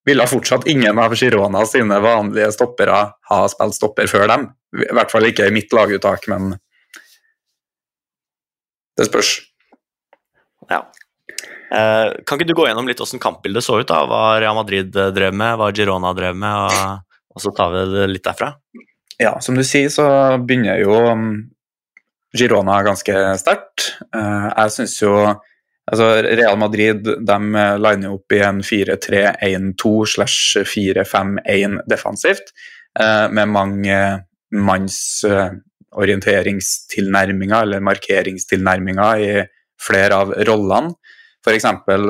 [0.04, 4.46] ville fortsatt ingen av Girona sine vanlige stoppere ha spilt stopper før dem.
[4.76, 6.54] I hvert fall ikke i mitt laguttak, men
[8.98, 9.36] det spørs.
[10.70, 10.84] Ja.
[11.74, 13.88] Eh, kan ikke du gå gjennom litt hvordan kampbildet så ut?
[13.88, 14.04] da?
[14.08, 18.08] Hva Real Madrid drev med, hva Girona drev med, og, og så tar vi det
[18.12, 18.52] litt derfra?
[19.20, 20.06] Ja, som du sier, så
[20.42, 20.96] begynner jo
[22.34, 23.90] Girona ganske sterkt.
[24.14, 25.14] Eh, jeg syns jo
[25.84, 27.38] altså Real Madrid de
[27.78, 32.50] liner opp i en 4-3-1-2 slash 4-5-1 defensivt,
[32.98, 34.00] eh, med mange
[34.54, 35.54] manns eh,
[35.94, 39.32] orienteringstilnærminger eller markeringstilnærminger i
[39.80, 40.96] flere av rollene.
[41.44, 41.66] F.eks.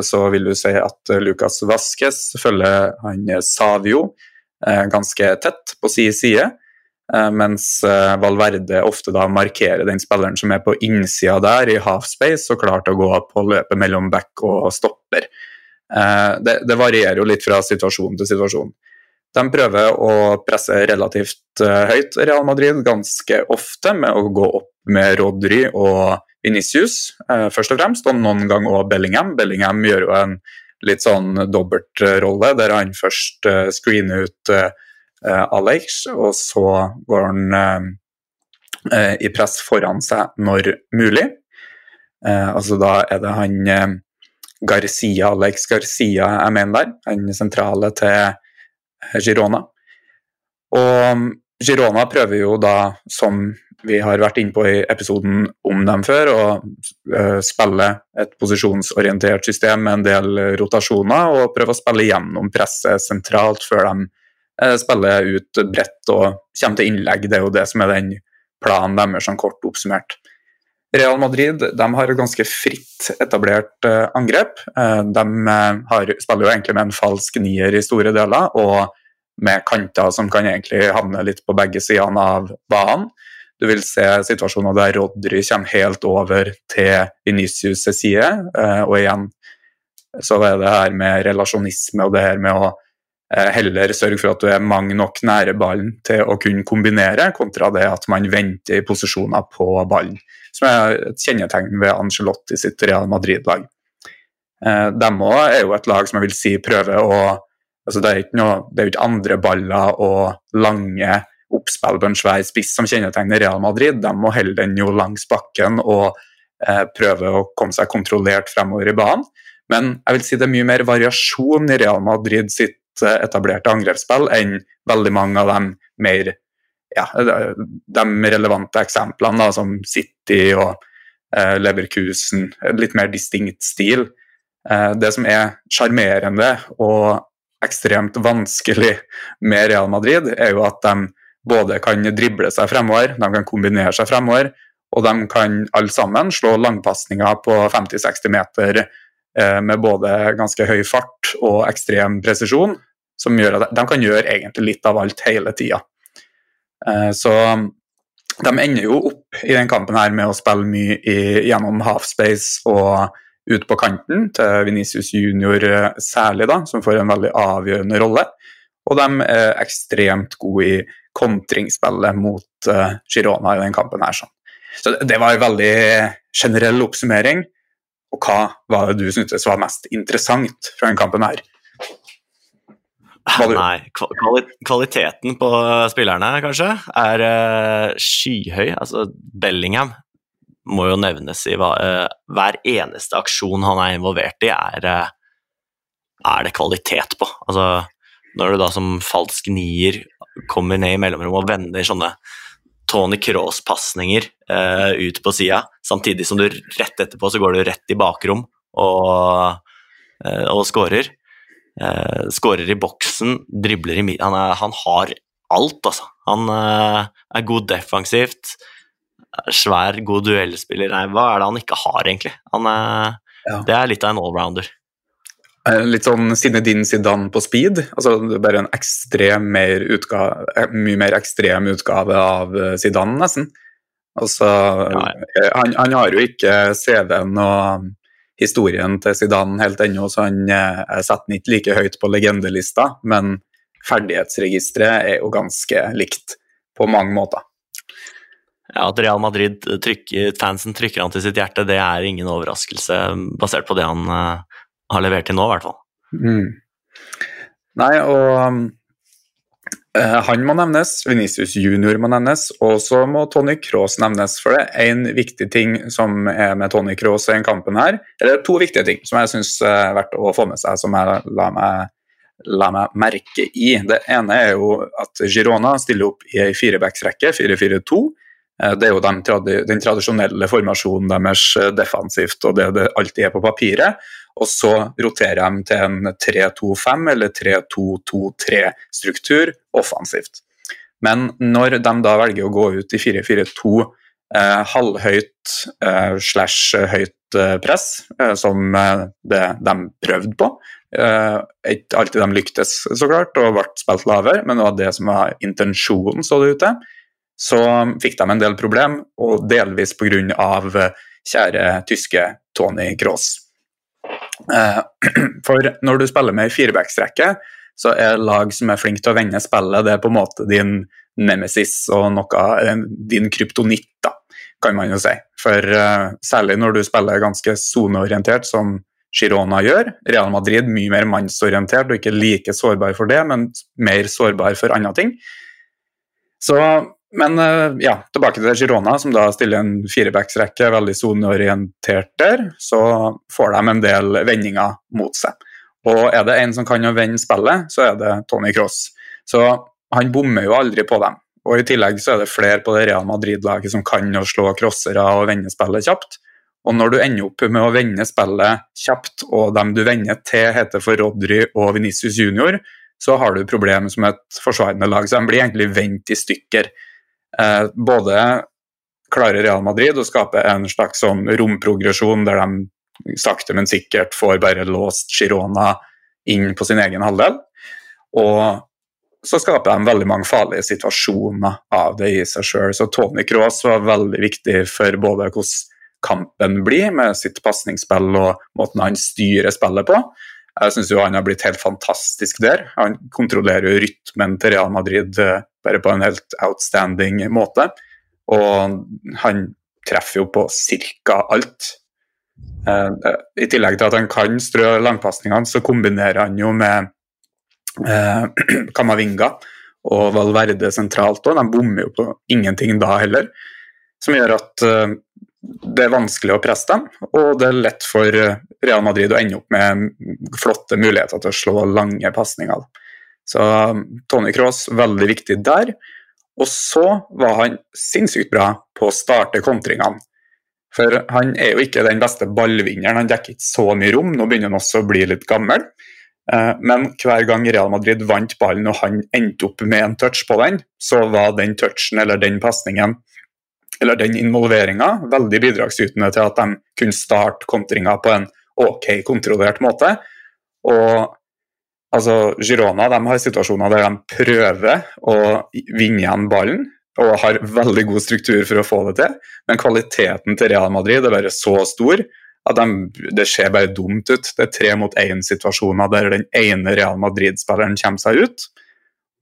[0.07, 4.13] så vil du si at Lucas Vasques følger han Savio
[4.63, 6.45] ganske tett på sin side.
[7.13, 11.83] Eh, mens eh, Valverde ofte da markerer den spilleren som er på innsida der, i
[11.83, 15.29] halfspace, og klar å gå på løpet mellom back og stopper.
[15.93, 18.73] Eh, det, det, varierer jo litt fra situasjon til situasjon.
[19.35, 20.11] De prøver å
[20.47, 27.17] presse relativt høyt Real Madrid ganske ofte med å gå opp med Rodry og Venicius,
[27.27, 29.33] først og fremst, og noen ganger òg Bellingham.
[29.35, 30.37] Bellingham gjør jo en
[30.87, 34.55] litt sånn dobbeltrolle, der han først screener ut
[35.31, 36.67] Alex, og så
[37.09, 37.87] går han eh,
[38.93, 41.29] eh, i press foran seg når mulig.
[42.25, 43.57] altså Da er det han
[44.65, 49.61] Garcia, Alex Garcia jeg mener der, han sentrale til Girona.
[50.73, 51.27] Og
[51.61, 53.45] Girona prøver jo da, som
[53.85, 59.85] vi har vært inne på i episoden om dem før, å spille et posisjonsorientert system
[59.85, 64.24] med en del rotasjoner, og prøve å spille gjennom presset sentralt før de Eh,
[64.79, 67.27] spiller ut bredt og kommer til innlegg.
[67.29, 68.13] Det er jo det som er den
[68.65, 70.17] planen deres, sånn kort oppsummert.
[70.95, 74.61] Real Madrid de har et ganske fritt etablert uh, angrep.
[74.79, 75.25] Uh, de
[75.91, 78.95] har, spiller jo egentlig med en falsk nier i store deler, og
[79.43, 83.09] med kanter som kan egentlig havne litt på begge sidene av banen.
[83.59, 88.29] Du vil se situasjoner der Rodry kommer helt over til Venicius' side,
[88.87, 89.29] og igjen
[90.23, 92.84] så er det her med relasjonisme og det her med å Eh,
[93.33, 97.71] heller sørge for at du er mange nok nære ballen til å kunne kombinere, kontra
[97.75, 100.19] det at man venter i posisjoner på ballen,
[100.55, 103.65] som er et kjennetegn ved Angelotti sitt Real Madrid-lag.
[104.65, 107.19] Eh, de òg er jo et lag som jeg vil si prøver å
[107.85, 111.19] altså Det er ikke, noe, det er ikke andre baller og lange
[111.53, 113.99] oppspill på en svær spiss som kjennetegner Real Madrid.
[114.01, 116.15] De må holde den jo langs bakken og
[116.65, 119.27] eh, prøve å komme seg kontrollert fremover i banen.
[119.69, 124.29] Men jeg vil si det er mye mer variasjon i Real Madrid sitt etablerte angrepsspill
[124.35, 125.75] enn veldig mange av de
[126.05, 126.35] mer
[126.95, 130.77] ja, de relevante eksemplene, da, som City og
[131.35, 132.47] eh, Leverkusen.
[132.79, 134.07] Litt mer distinkt stil.
[134.71, 137.25] Eh, det som er sjarmerende og
[137.65, 138.93] ekstremt vanskelig
[139.43, 141.09] med Real Madrid, er jo at de
[141.45, 144.53] både kan drible seg fremover, de kan kombinere seg fremover,
[144.95, 148.95] og de kan alle sammen slå langpasninger på 50-60 meter Eh,
[149.35, 152.77] med både ganske høy fart og ekstrem presisjon,
[153.19, 155.81] som gjør at de kan gjøre egentlig litt av alt hele tida.
[156.89, 157.35] Eh, så
[158.45, 161.19] de ender jo opp i den kampen her med å spille mye i,
[161.49, 163.21] gjennom halfspace og
[163.51, 168.27] ut på kanten, til Venicius Junior eh, særlig, da, som får en veldig avgjørende rolle.
[168.85, 170.79] Og de er ekstremt gode i
[171.17, 172.67] kontringsspillet mot
[173.15, 174.19] Girona i den kampen her.
[174.77, 175.77] Så det var en veldig
[176.35, 177.41] generell oppsummering.
[178.15, 181.43] Og hva var det du syntes var mest interessant fra denne kampen her?
[183.25, 183.79] Nei,
[184.69, 185.49] kvaliteten på
[185.91, 186.69] spillerne, kanskje,
[187.01, 188.75] er uh, skyhøy.
[188.77, 189.95] Altså, Bellingham
[190.69, 192.07] må jo nevnes i hva, uh,
[192.37, 197.29] hver eneste aksjon han er involvert i, er, uh, er det kvalitet på.
[197.49, 197.67] Altså,
[198.39, 200.03] når du da som falsk nier
[200.51, 202.13] kommer ned i mellomrommet og vender sånne
[202.91, 207.95] Tony Cross-pasninger uh, ut på sida, samtidig som du rett etterpå så går du rett
[207.95, 209.61] i bakrom og,
[210.25, 211.11] uh, og skårer.
[211.81, 215.15] Uh, skårer i boksen, dribler i han, er, han har
[215.55, 216.09] alt, altså.
[216.29, 218.55] Han er god defensivt,
[219.53, 220.89] svær, god duellspiller.
[220.91, 222.33] Nei, hva er det han ikke har, egentlig?
[222.55, 222.71] Han
[223.45, 223.59] ja.
[223.69, 224.71] Det er litt av en allrounder.
[225.65, 227.81] Litt sånn Zinedine Zidane på speed.
[227.97, 230.45] altså Bare en ekstrem mer utgave,
[230.75, 233.49] mye mer ekstrem utgave av Zidane, nesten.
[234.21, 234.47] Altså.
[234.47, 237.89] Han, han, har jo ikke CV-en og
[238.39, 240.45] historien til Zidane helt ennå, så han
[241.01, 243.39] setter den ikke like høyt på legendelista, men
[243.89, 246.37] ferdighetsregisteret er jo ganske likt
[246.77, 247.45] på mange måter.
[248.75, 253.01] Ja, At Real Madrid trykker, fansen trykker han til sitt hjerte, det er ingen overraskelse,
[253.39, 254.09] basert på det han
[254.93, 255.79] har levert til nå, i hvert fall.
[256.15, 256.49] Mm.
[257.81, 258.61] Nei, og
[259.99, 264.37] uh, han må nevnes, Venicius junior må nevnes, og så må Tony Cross nevnes.
[264.43, 267.99] For det er én viktig ting som er med Tony Cross i den kampen her,
[268.23, 271.21] eller to viktige ting som jeg syns er verdt å få med seg, som jeg
[271.35, 271.93] la meg
[272.51, 273.75] la meg merke i.
[273.87, 278.01] Det ene er jo at Girona stiller opp i ei firebacksrekke, 4-4-2.
[278.63, 279.23] Eh, det er jo den,
[279.83, 284.03] tradisjonelle formasjonen deres eh, defensivt og det det alltid er på papiret.
[284.41, 290.35] Og så roterer de til en 3-2-5 eller 3-2-2-3-struktur offensivt.
[291.05, 293.85] Men når de da velger å gå ut i 4-4-2
[294.35, 295.47] eh, halvhøyt
[295.85, 297.87] eh, slash høyt eh, press,
[298.19, 300.47] eh, som det de prøvde på,
[300.95, 304.93] Uh, ikke alltid de lyktes, så klart, og ble spilt lavere, men det var det
[304.95, 306.75] som var intensjonen, så det ut til.
[307.35, 307.59] Så
[308.03, 310.91] fikk de en del problem, og delvis pga.
[311.25, 312.23] Kjære tyske
[312.55, 313.44] Tony Cross.
[314.51, 314.83] Uh,
[315.47, 317.35] for når du spiller med ei firebacksrekke,
[317.79, 320.47] så er lag som er flink til å vende spillet, det er på en måte
[320.51, 320.77] din
[321.19, 322.75] nemesis og noe,
[323.11, 324.15] din kryptonitt, da,
[324.63, 325.15] kan man jo si.
[325.43, 328.79] For uh, særlig når du spiller ganske soneorientert, som
[329.15, 329.93] Girona gjør.
[330.11, 333.47] Real Madrid mye mer mannsorientert og ikke like sårbar for det, men
[333.79, 335.13] mer sårbar for andre ting.
[336.43, 336.59] Så,
[337.19, 342.49] men eh, ja, tilbake til Girona, som da stiller en firebacksrekke, veldig soneorientert der.
[342.59, 342.81] Så
[343.33, 345.39] får de en del vendinger mot seg.
[345.89, 348.89] Og er det en som kan å vende spillet, så er det Tony Cross.
[349.29, 349.45] Så
[349.95, 351.19] han bommer jo aldri på dem.
[351.45, 354.55] Og I tillegg så er det flere på det Real Madrid-laget som kan å slå
[354.57, 356.19] crossere og vende spillet kjapt.
[356.65, 360.49] Og når du ender opp med å vende spillet kjapt, og dem du vender til
[360.57, 362.57] heter for Rodry og Venicius Junior,
[363.05, 365.05] så har du problemer som et forsvarende lag.
[365.05, 366.71] Så de blir egentlig vendt i stykker.
[367.41, 368.45] Eh, både
[369.15, 374.41] klarer Real Madrid å skape en slags sånn romprogresjon der de sakte, men sikkert får
[374.43, 375.75] bare låst Girona
[376.31, 377.39] inn på sin egen halvdel.
[378.19, 378.65] Og
[379.25, 382.75] så skaper de veldig mange farlige situasjoner av det i seg sjøl.
[382.77, 385.55] Så Tony Cross var veldig viktig for både hvordan
[386.05, 390.01] kampen blir, med sitt pasningsspill og måten han styrer spillet på.
[390.55, 392.69] Jeg syns han har blitt helt fantastisk der.
[392.77, 397.67] Han kontrollerer jo rytmen til Real Madrid eh, bare på en helt outstanding måte.
[398.31, 398.77] Og
[399.25, 399.49] han
[399.89, 401.19] treffer jo på ca.
[401.35, 401.73] alt.
[402.69, 406.93] Eh, eh, I tillegg til at han kan strø langpasningene, så kombinerer han jo med
[408.77, 409.33] Kamavinga
[409.91, 411.35] og Valverde sentralt òg.
[411.41, 413.27] De bommer jo på ingenting da heller.
[413.99, 414.63] Som gjør at
[415.45, 418.09] det er vanskelig å presse dem, og det er lett for
[418.65, 422.65] Real Madrid å ende opp med flotte muligheter til å slå lange pasninger.
[423.25, 425.75] Så um, Tony Cross veldig viktig der.
[426.41, 426.85] Og så
[427.15, 430.03] var han sinnssykt bra på å starte kontringene.
[430.75, 434.11] For han er jo ikke den beste ballvinneren, han dekker ikke så mye rom.
[434.17, 435.63] Nå begynner han også å bli litt gammel.
[436.33, 440.25] Eh, men hver gang Real Madrid vant ballen og han endte opp med en touch
[440.27, 442.97] på den, så var den touchen eller den pasningen
[443.83, 448.27] eller den involveringa veldig bidragsytende til at de kunne starte kontringa på en
[448.61, 449.97] ok kontrollert måte.
[450.71, 451.15] Og
[451.95, 455.17] altså, Girona de har situasjoner der de prøver å
[455.75, 456.67] vinne igjen ballen
[457.03, 459.15] og har veldig god struktur for å få det til,
[459.51, 462.05] men kvaliteten til Real Madrid er bare så stor
[462.45, 462.67] at de,
[463.17, 464.29] det ser bare dumt ut.
[464.37, 468.45] Det er tre mot én-situasjoner der den ene Real Madrid-spilleren kommer seg ut.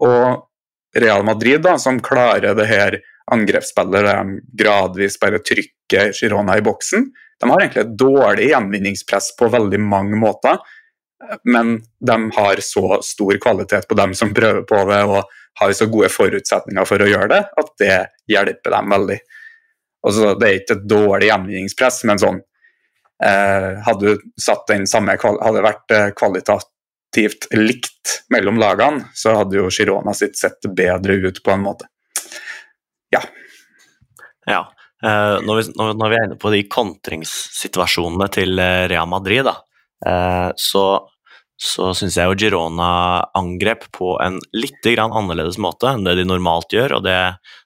[0.02, 2.98] Og Real Madrid, da, som klarer det her
[3.30, 7.10] angrepsspiller der de gradvis bare trykker Girona i boksen.
[7.40, 10.58] De har egentlig et dårlig gjenvinningspress på veldig mange måter,
[11.44, 15.22] men de har så stor kvalitet på dem som prøver på det, og
[15.60, 17.98] har så gode forutsetninger for å gjøre det, at det
[18.30, 19.18] hjelper dem veldig.
[20.06, 22.40] Altså, det er ikke et dårlig gjenvinningspress, men sånn
[23.22, 29.60] eh, Hadde du satt den samme hadde det vært kvalitativt likt mellom lagene, så hadde
[29.60, 31.91] jo Girona sitt sett bedre ut på en måte.
[33.12, 33.22] Ja.
[34.46, 34.62] ja.
[35.02, 39.56] Uh, når, vi, når, vi, er inne på de kontringssituasjonene til eh, Real Madrid, da,
[40.06, 40.84] uh, så,
[41.58, 42.90] så syns jeg jo Girona
[43.38, 47.18] angrep på en litt annerledes måte enn det de normalt gjør, og det,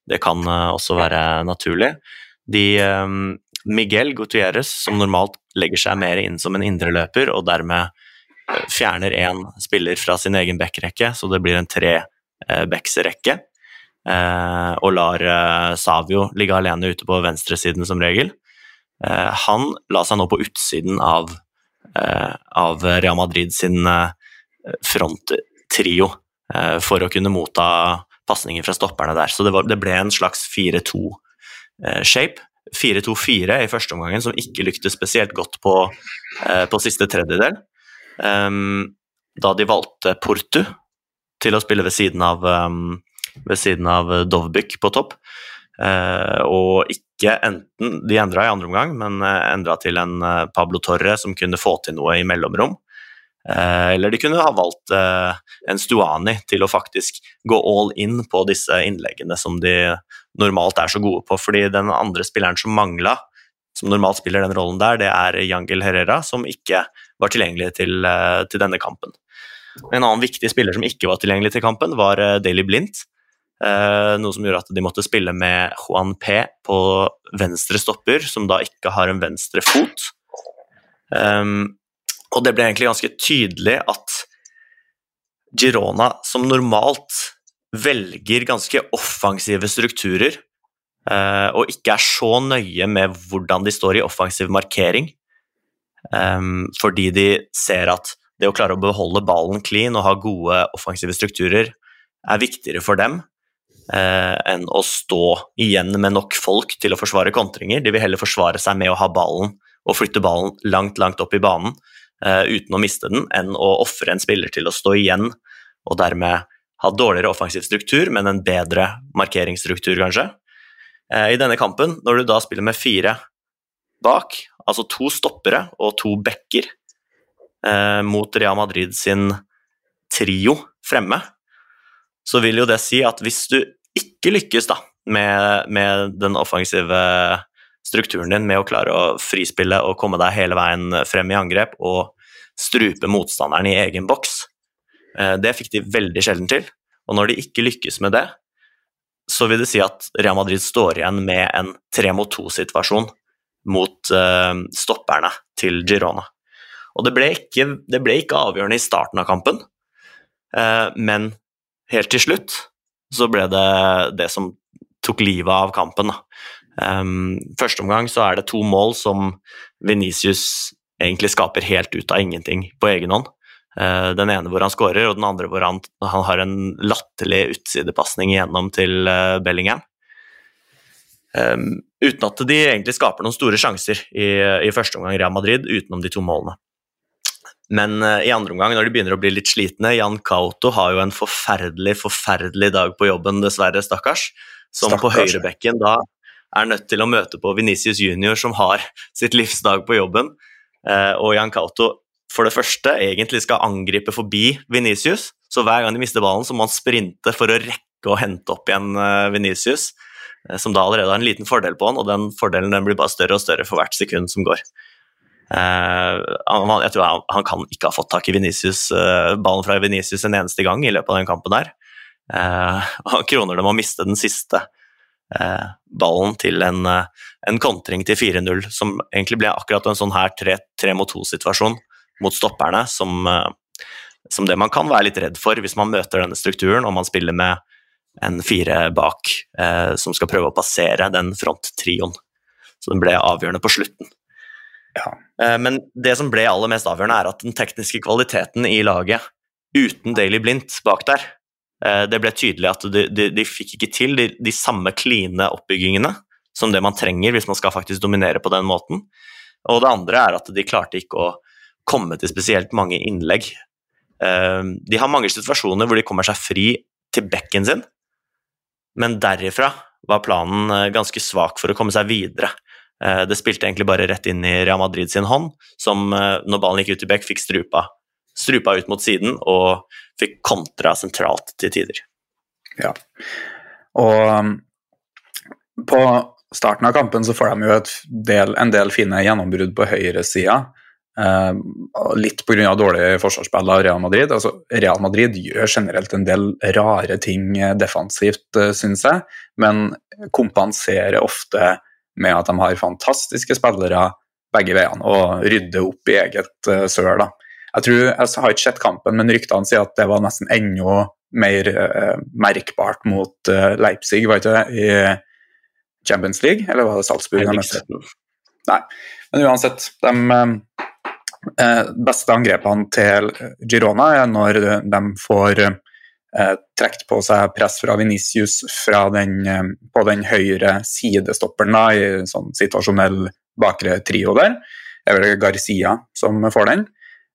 [0.08, 1.92] det kan også være naturlig.
[2.46, 2.64] De,
[3.66, 7.92] Miguel Gutierrez, som normalt legger seg mer inn som en indreløper, og dermed
[8.70, 11.98] fjerner én spiller fra sin egen backrekke, så det blir en tre
[12.70, 13.34] backsrekke.
[13.40, 13.55] Eh,
[14.06, 18.30] og lar eh, Savio ligge alene ute på venstresiden som regel.
[19.04, 21.34] Eh, han la seg nå på utsiden av,
[21.96, 23.86] av Real Madrid sin
[24.84, 26.10] fronttrio
[26.84, 27.68] for å kunne motta
[28.28, 29.32] pasninger fra stopperne der.
[29.32, 32.44] Så det, var, det ble en slags 4-2-shape.
[32.76, 35.74] 4-2-4 i første omgangen, som ikke lyktes spesielt godt på,
[36.68, 37.56] på siste tredjedel.
[39.40, 40.64] Da de valgte Portu
[41.42, 42.98] til å spille ved siden av um,
[43.44, 45.16] ved siden av Dovbyk på topp.
[45.76, 50.20] Uh, og ikke enten De endra i andre omgang, men eh, endra til en
[50.56, 52.74] Pablo Torre som kunne få til noe i mellomrom.
[53.46, 58.80] Eller de kunne ha valgt en Stuani til å faktisk gå all in på disse
[58.84, 59.94] innleggene som de
[60.40, 61.38] normalt er så gode på.
[61.38, 63.14] Fordi den andre spilleren som mangla,
[63.78, 66.84] som normalt spiller den rollen der, det er Jangel Herrera, som ikke
[67.22, 68.08] var tilgjengelig til,
[68.50, 69.14] til denne kampen.
[69.92, 73.06] En annen viktig spiller som ikke var tilgjengelig til kampen, var Daily Blindt
[73.56, 76.78] noe som gjorde at de måtte spille med Juan P på
[77.40, 80.10] venstre stopper, som da ikke har en venstre fot.
[81.14, 81.78] Um,
[82.34, 84.16] og det ble egentlig ganske tydelig at
[85.56, 87.22] Girona, som normalt
[87.76, 90.36] velger ganske offensive strukturer,
[91.08, 95.08] uh, og ikke er så nøye med hvordan de står i offensiv markering,
[96.12, 100.60] um, fordi de ser at det å klare å beholde ballen clean og ha gode
[100.76, 101.72] offensive strukturer
[102.26, 103.30] er viktigere for dem eh,
[103.86, 107.84] enn å stå igjen med nok folk til å forsvare kontringer.
[107.84, 109.52] De vil heller forsvare seg med å ha ballen
[109.86, 111.74] og flytte ballen langt, langt opp i banen
[112.24, 115.98] eh, uten å miste den, enn å ofre en spiller til å stå igjen og
[116.00, 116.46] dermed
[116.82, 120.26] ha dårligere offensiv struktur, men en bedre markeringsstruktur, kanskje.
[121.12, 123.16] Eh, I denne kampen, når du da spiller med fire
[124.04, 126.66] bak, altså to stoppere og to backer
[127.66, 129.30] eh, mot Real Madrid sin
[130.12, 131.20] trio fremme,
[132.26, 133.60] så vil jo det si at hvis du
[133.96, 134.78] ikke lykkes da,
[135.10, 137.00] med, med, den offensive
[137.86, 141.76] strukturen din, med å klare å frispille og komme deg hele veien frem i angrep
[141.78, 142.16] og
[142.58, 144.46] strupe motstanderen i egen boks,
[145.18, 146.66] eh, det fikk de veldig sjelden til.
[147.06, 148.24] Og når de ikke lykkes med det,
[149.30, 153.08] så vil det si at Real Madrid står igjen med en tre mot to-situasjon
[153.66, 156.22] mot uh, stopperne til Girona.
[156.94, 159.58] Og det ble, ikke, det ble, ikke, avgjørende i starten av kampen,
[160.54, 161.32] uh, men
[161.90, 162.54] helt til slutt
[163.14, 163.66] så ble det
[164.18, 164.50] det som
[165.06, 166.10] tok livet av kampen.
[166.76, 169.36] Um, første omgang så er det to mål som
[169.86, 173.30] Venicius egentlig skaper helt ut av ingenting på egen hånd.
[173.76, 177.42] Uh, den ene hvor han skårer, og den andre hvor han, han har en latterlig
[177.56, 179.84] utsidepasning igjennom til uh, Bellingham.
[181.36, 184.28] Um, uten at de egentlig skaper noen store sjanser i,
[184.64, 186.56] i første omgang Real Madrid, utenom de to målene.
[187.74, 190.94] Men uh, i andre omgang, når de begynner å bli litt slitne Jan Kauto har
[190.94, 194.28] jo en forferdelig, forferdelig dag på jobben, dessverre, stakkars.
[194.74, 195.02] Som stakkars.
[195.02, 195.96] på høyrebekken da
[196.56, 198.84] er nødt til å møte på Venicius Junior, som har
[199.18, 200.32] sitt livsdag på jobben.
[200.86, 201.96] Uh, og Jan Kauto
[202.32, 206.54] for det første egentlig skal angripe forbi Venicius, så hver gang de mister ballen, så
[206.54, 209.90] må han sprinte for å rekke å hente opp igjen uh, Venicius,
[210.62, 213.10] som da allerede har en liten fordel på han, og den fordelen den blir bare
[213.10, 214.60] større og større for hvert sekund som går.
[215.46, 216.18] Uh,
[216.50, 219.78] han, jeg tror han, han, kan ikke ha fått tak i Vinicius, uh, ballen fra
[219.82, 221.70] Venicius en eneste gang i løpet av den kampen der.
[222.32, 222.82] Uh,
[223.12, 224.66] han kroner det med å miste den siste
[225.26, 230.92] ballen til en, en kontring til 4-0, som egentlig ble akkurat en sånn her 3
[230.94, 231.74] mot 2-situasjon
[232.22, 233.26] mot stopperne, som,
[234.30, 237.08] som, det man kan være litt redd for hvis man møter denne strukturen og man
[237.08, 237.58] spiller med
[238.22, 239.34] en fire bak
[239.98, 242.14] som skal prøve å passere den fronttrioen.
[242.78, 244.14] Så den ble avgjørende på slutten.
[244.96, 245.18] Ja.
[245.42, 249.24] Eh, men det som ble aller mest avgjørende, er at den tekniske kvaliteten i laget
[249.76, 251.24] uten Daily Blindt bak der
[251.84, 255.50] eh, Det ble tydelig at de, de, de fikk ikke til de, de, samme kline
[255.52, 256.14] oppbyggingene
[256.56, 259.04] som det man trenger hvis man skal faktisk dominere på den måten.
[259.68, 261.34] Og det andre er at de klarte ikke å
[261.86, 263.50] komme til spesielt mange innlegg.
[264.24, 266.70] Eh, de har mange situasjoner hvor de kommer seg fri
[267.12, 267.84] til bekken sin,
[268.96, 269.68] men derifra
[270.08, 272.50] var planen ganske svak for å komme seg videre.
[273.04, 276.62] Eh, det spilte egentlig bare rett inn i Real Madrid sin hånd, som eh, når
[276.62, 277.86] ballen gikk ut i bekk, fikk strupa
[278.36, 279.86] strupa ut mot siden og
[280.20, 282.00] fikk kontra sentralt til tider.
[282.76, 282.92] Ja,
[283.96, 284.56] og um,
[285.88, 286.00] på
[286.54, 287.78] starten av kampen så får de jo
[288.28, 290.66] del, en del fine gjennombrudd på høyresida.
[291.16, 291.56] Uh,
[292.20, 292.74] litt pga.
[292.76, 294.32] dårlig forsvarsspill av Real Madrid.
[294.36, 299.24] Altså, Real Madrid gjør generelt en del rare ting defensivt, uh, syns jeg,
[299.56, 299.88] men
[300.36, 301.78] kompenserer ofte
[302.20, 304.08] med at de har fantastiske spillere
[304.56, 307.24] begge veiene og rydder opp i eget uh, søl.
[307.76, 311.06] Jeg tror, jeg har ikke sett kampen, men ryktene sier at det var nesten enda
[311.36, 316.64] mer uh, merkbart mot uh, Leipzig, var ikke det, i Champions League?
[316.70, 317.50] Eller var det Salzburg?
[318.66, 318.80] Nei,
[319.32, 319.90] men uansett.
[320.02, 323.28] De uh, beste angrepene til
[323.68, 325.66] Girona er når de får
[326.38, 329.40] uh, trukket på seg press fra Venicius fra den,
[329.94, 333.24] på den høyre sidestopperen da, i sånn situasjonell
[333.60, 334.58] bakre trio der.
[335.06, 336.86] Det er vel Garcia som får den.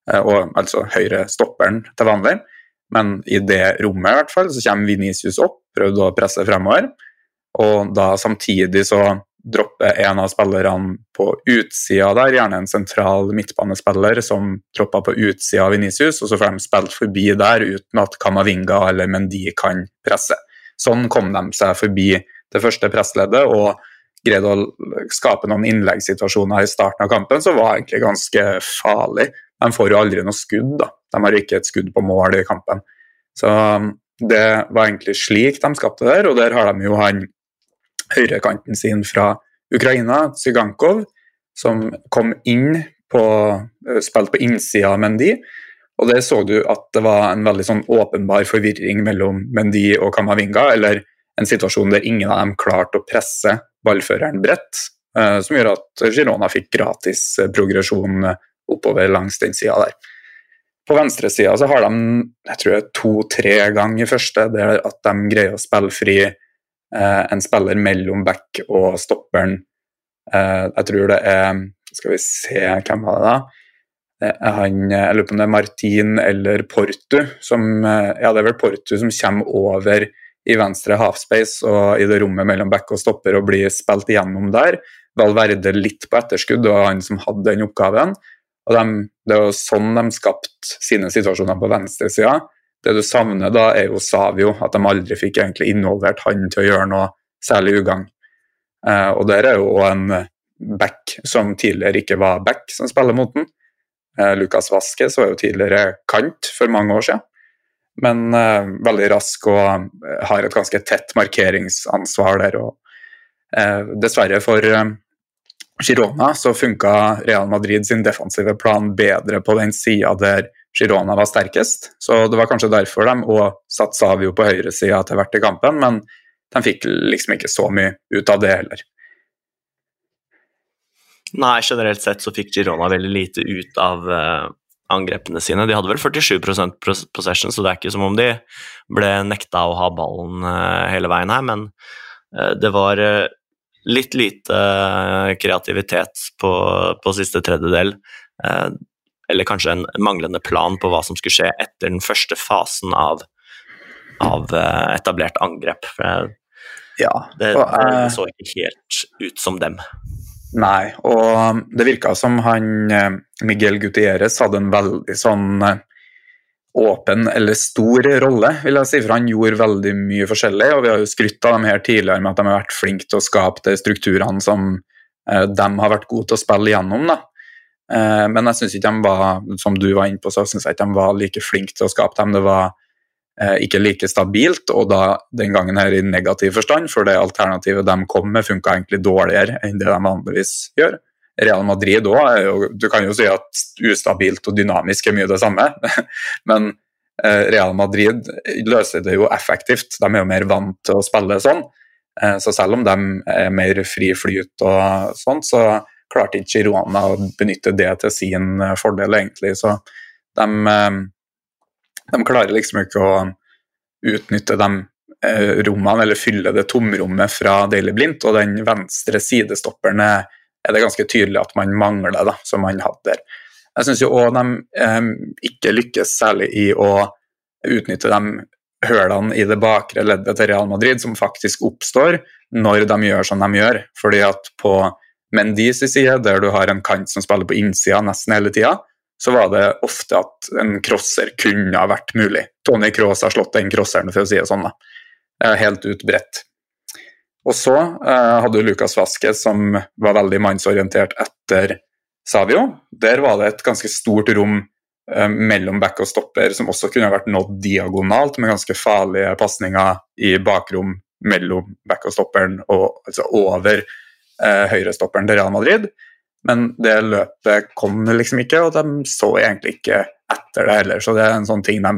[0.09, 2.39] Eh, og altså høyre stopperen til vanlig.
[2.91, 6.89] Men i det rommet i hvert fall, så kommer Venicius opp, prøvde å presse fremover.
[7.61, 9.01] Og da samtidig så
[9.43, 15.65] dropper en av spillerne på utsida der, gjerne en sentral midtbanespiller som dropper på utsida
[15.65, 19.85] av Venicius, og så får de spilt forbi der uten at Kamavinga eller Mendy kan
[20.05, 20.37] presse.
[20.81, 22.11] Sånn kom de seg forbi
[22.51, 23.81] det første pressleddet og
[24.25, 29.31] greide å skape noen innleggssituasjoner i starten av kampen som var egentlig ganske farlig.
[29.61, 30.91] De får jo aldri noe skudd, da.
[31.11, 32.81] De har ikke et skudd på mål i kampen.
[33.37, 37.25] Så um, det var egentlig slik de skapte der, og der har de jo han
[38.15, 39.33] høyrekanten sin fra
[39.73, 41.05] Ukraina, Zygankov,
[41.57, 42.81] som kom inn
[43.11, 43.23] på
[43.87, 45.33] eh, Spilte på innsida av Mendy.
[46.01, 50.13] Og der så du at det var en veldig sånn åpenbar forvirring mellom Mendy og
[50.15, 51.03] Kamavinga, eller
[51.39, 54.87] en situasjon der ingen av dem klarte å presse ballføreren bredt,
[55.17, 58.31] eh, som gjør at Girona fikk gratis eh, progresjon
[58.71, 59.95] oppover langs den sida der.
[60.87, 66.17] På venstresida har de to-tre ganger i første der at de greier å spille fri
[66.91, 69.59] en spiller mellom back og stopperen.
[70.31, 73.37] Eh, jeg tror det er Skal vi se, hvem var det da?
[74.53, 78.51] Han, jeg lurer på om det er Martin eller Portu som eh, Ja, det er
[78.51, 80.05] vel Portu som kommer over
[80.41, 84.49] i venstre halfspace og i det rommet mellom back og stopper og blir spilt igjennom
[84.53, 84.79] der.
[85.19, 88.15] Valverde litt på etterskudd, og han som hadde den oppgaven.
[88.65, 88.85] Og de,
[89.27, 92.39] Det er jo sånn de skapte sine situasjoner på venstresida.
[92.81, 96.63] Det du savner da, er jo Savio, at de aldri fikk egentlig involvert han til
[96.63, 97.09] å gjøre noe
[97.43, 98.07] særlig ugagn.
[98.87, 100.07] Eh, og der er jo en
[100.79, 103.45] back som tidligere ikke var back, som spiller mot den.
[104.19, 107.23] Eh, Lukas Vasques var jo tidligere kant for mange år siden,
[108.01, 112.59] men eh, veldig rask og eh, har et ganske tett markeringsansvar der.
[112.61, 112.77] og
[113.57, 114.83] eh, Dessverre for eh,
[115.81, 121.27] Girona så funka Real Madrid sin defensive plan bedre på den sida der Girona var
[121.29, 121.91] sterkest.
[121.99, 125.81] Så det var kanskje derfor de òg satte Savio på høyresida etter hvert i kampen,
[125.81, 125.99] men
[126.51, 128.85] de fikk liksom ikke så mye ut av det heller.
[131.39, 134.47] Nei, generelt sett så fikk Girona veldig lite ut av uh,
[134.91, 135.63] angrepene sine.
[135.67, 136.79] De hadde vel 47%
[137.15, 138.33] possession, så det er ikke som om de
[138.91, 141.69] ble nekta å ha ballen uh, hele veien her, men
[142.35, 142.99] uh, det var
[143.83, 146.51] litt lite eh, kreativitet på,
[147.03, 147.95] på siste tredjedel.
[149.31, 152.95] Eh, eller kanskje en manglende plan på hva som skulle skje etter den første fasen
[152.97, 153.23] av,
[154.23, 155.87] av eh, etablert angrep.
[156.99, 159.79] Ja, det, det, så ikke helt ut som dem.
[160.51, 162.91] Nei, og det virka som han
[163.47, 165.63] Miguel Gutierrez hadde en veldig sånn
[166.73, 170.69] åpen eller stor rolle, vil jeg si, for han gjorde veldig mye forskjellig.
[170.75, 173.07] og Vi har jo skrytt av dem her tidligere med at de har vært flinke
[173.07, 174.69] til å skape de strukturene som
[175.29, 177.07] eh, de har vært gode til å spille gjennom.
[177.11, 177.17] da.
[177.91, 180.77] Eh, men jeg syns ikke de var som du var inne på, så synes jeg
[180.77, 182.35] ikke de var like flinke til å skape dem.
[182.35, 182.71] Det var
[183.41, 185.03] eh, ikke like stabilt, og da
[185.37, 189.59] den gangen her i negativ forstand, for det alternativet de kom med, funka egentlig dårligere
[189.65, 190.99] enn det de vanligvis gjør.
[191.41, 195.67] Real Madrid òg Du kan jo si at ustabilt og dynamisk er mye det samme,
[196.49, 196.73] men
[197.23, 198.27] eh, Real Madrid
[198.67, 199.99] løser det jo effektivt.
[199.99, 201.63] De er jo mer vant til å spille sånn.
[202.43, 202.93] Så selv om de
[203.31, 205.61] er mer fri flyt og sånn, så
[206.11, 209.55] klarte ikke Girona å benytte det til sin eh, fordel, egentlig.
[209.59, 209.75] Så
[210.37, 210.47] de,
[212.11, 213.13] de klarer liksom ikke å
[214.11, 214.71] utnytte de
[215.67, 221.05] rommene, eller fylle det tomrommet fra Daily Blindt, og den venstre sidestopperen er det ganske
[221.05, 223.21] tydelig at man mangler, da, som man hadde der.
[223.77, 224.45] Jeg syns òg de
[224.83, 225.11] eh,
[225.51, 226.89] ikke lykkes særlig i å
[227.67, 228.41] utnytte de
[228.89, 232.19] hølene i det bakre leddet til Real Madrid som faktisk oppstår
[232.57, 233.81] når de gjør som de gjør.
[234.01, 234.73] Fordi at på
[235.35, 238.75] Mendis side, der du har en kant som spiller på innsida nesten hele tida,
[239.21, 242.47] så var det ofte at en crosser kunne ha vært mulig.
[242.65, 244.65] Tony Cross har slått den crosseren, for å si det sånn.
[244.65, 245.51] da.
[245.61, 246.41] Helt ut bredt.
[247.45, 251.77] Og så eh, hadde du Lucas Vasquez, som var veldig mannsorientert etter
[252.27, 252.67] Savio.
[252.89, 257.09] Der var det et ganske stort rom eh, mellom back og stopper, som også kunne
[257.13, 260.97] vært nådd diagonalt, med ganske farlige pasninger i bakrom
[261.29, 263.83] mellom back og stopperen, og altså over
[264.43, 265.89] eh, høyrestopperen til Real Madrid.
[266.47, 271.03] Men det løpet kom liksom ikke, og de så egentlig ikke etter det heller.
[271.03, 271.93] Så det er en sånn ting de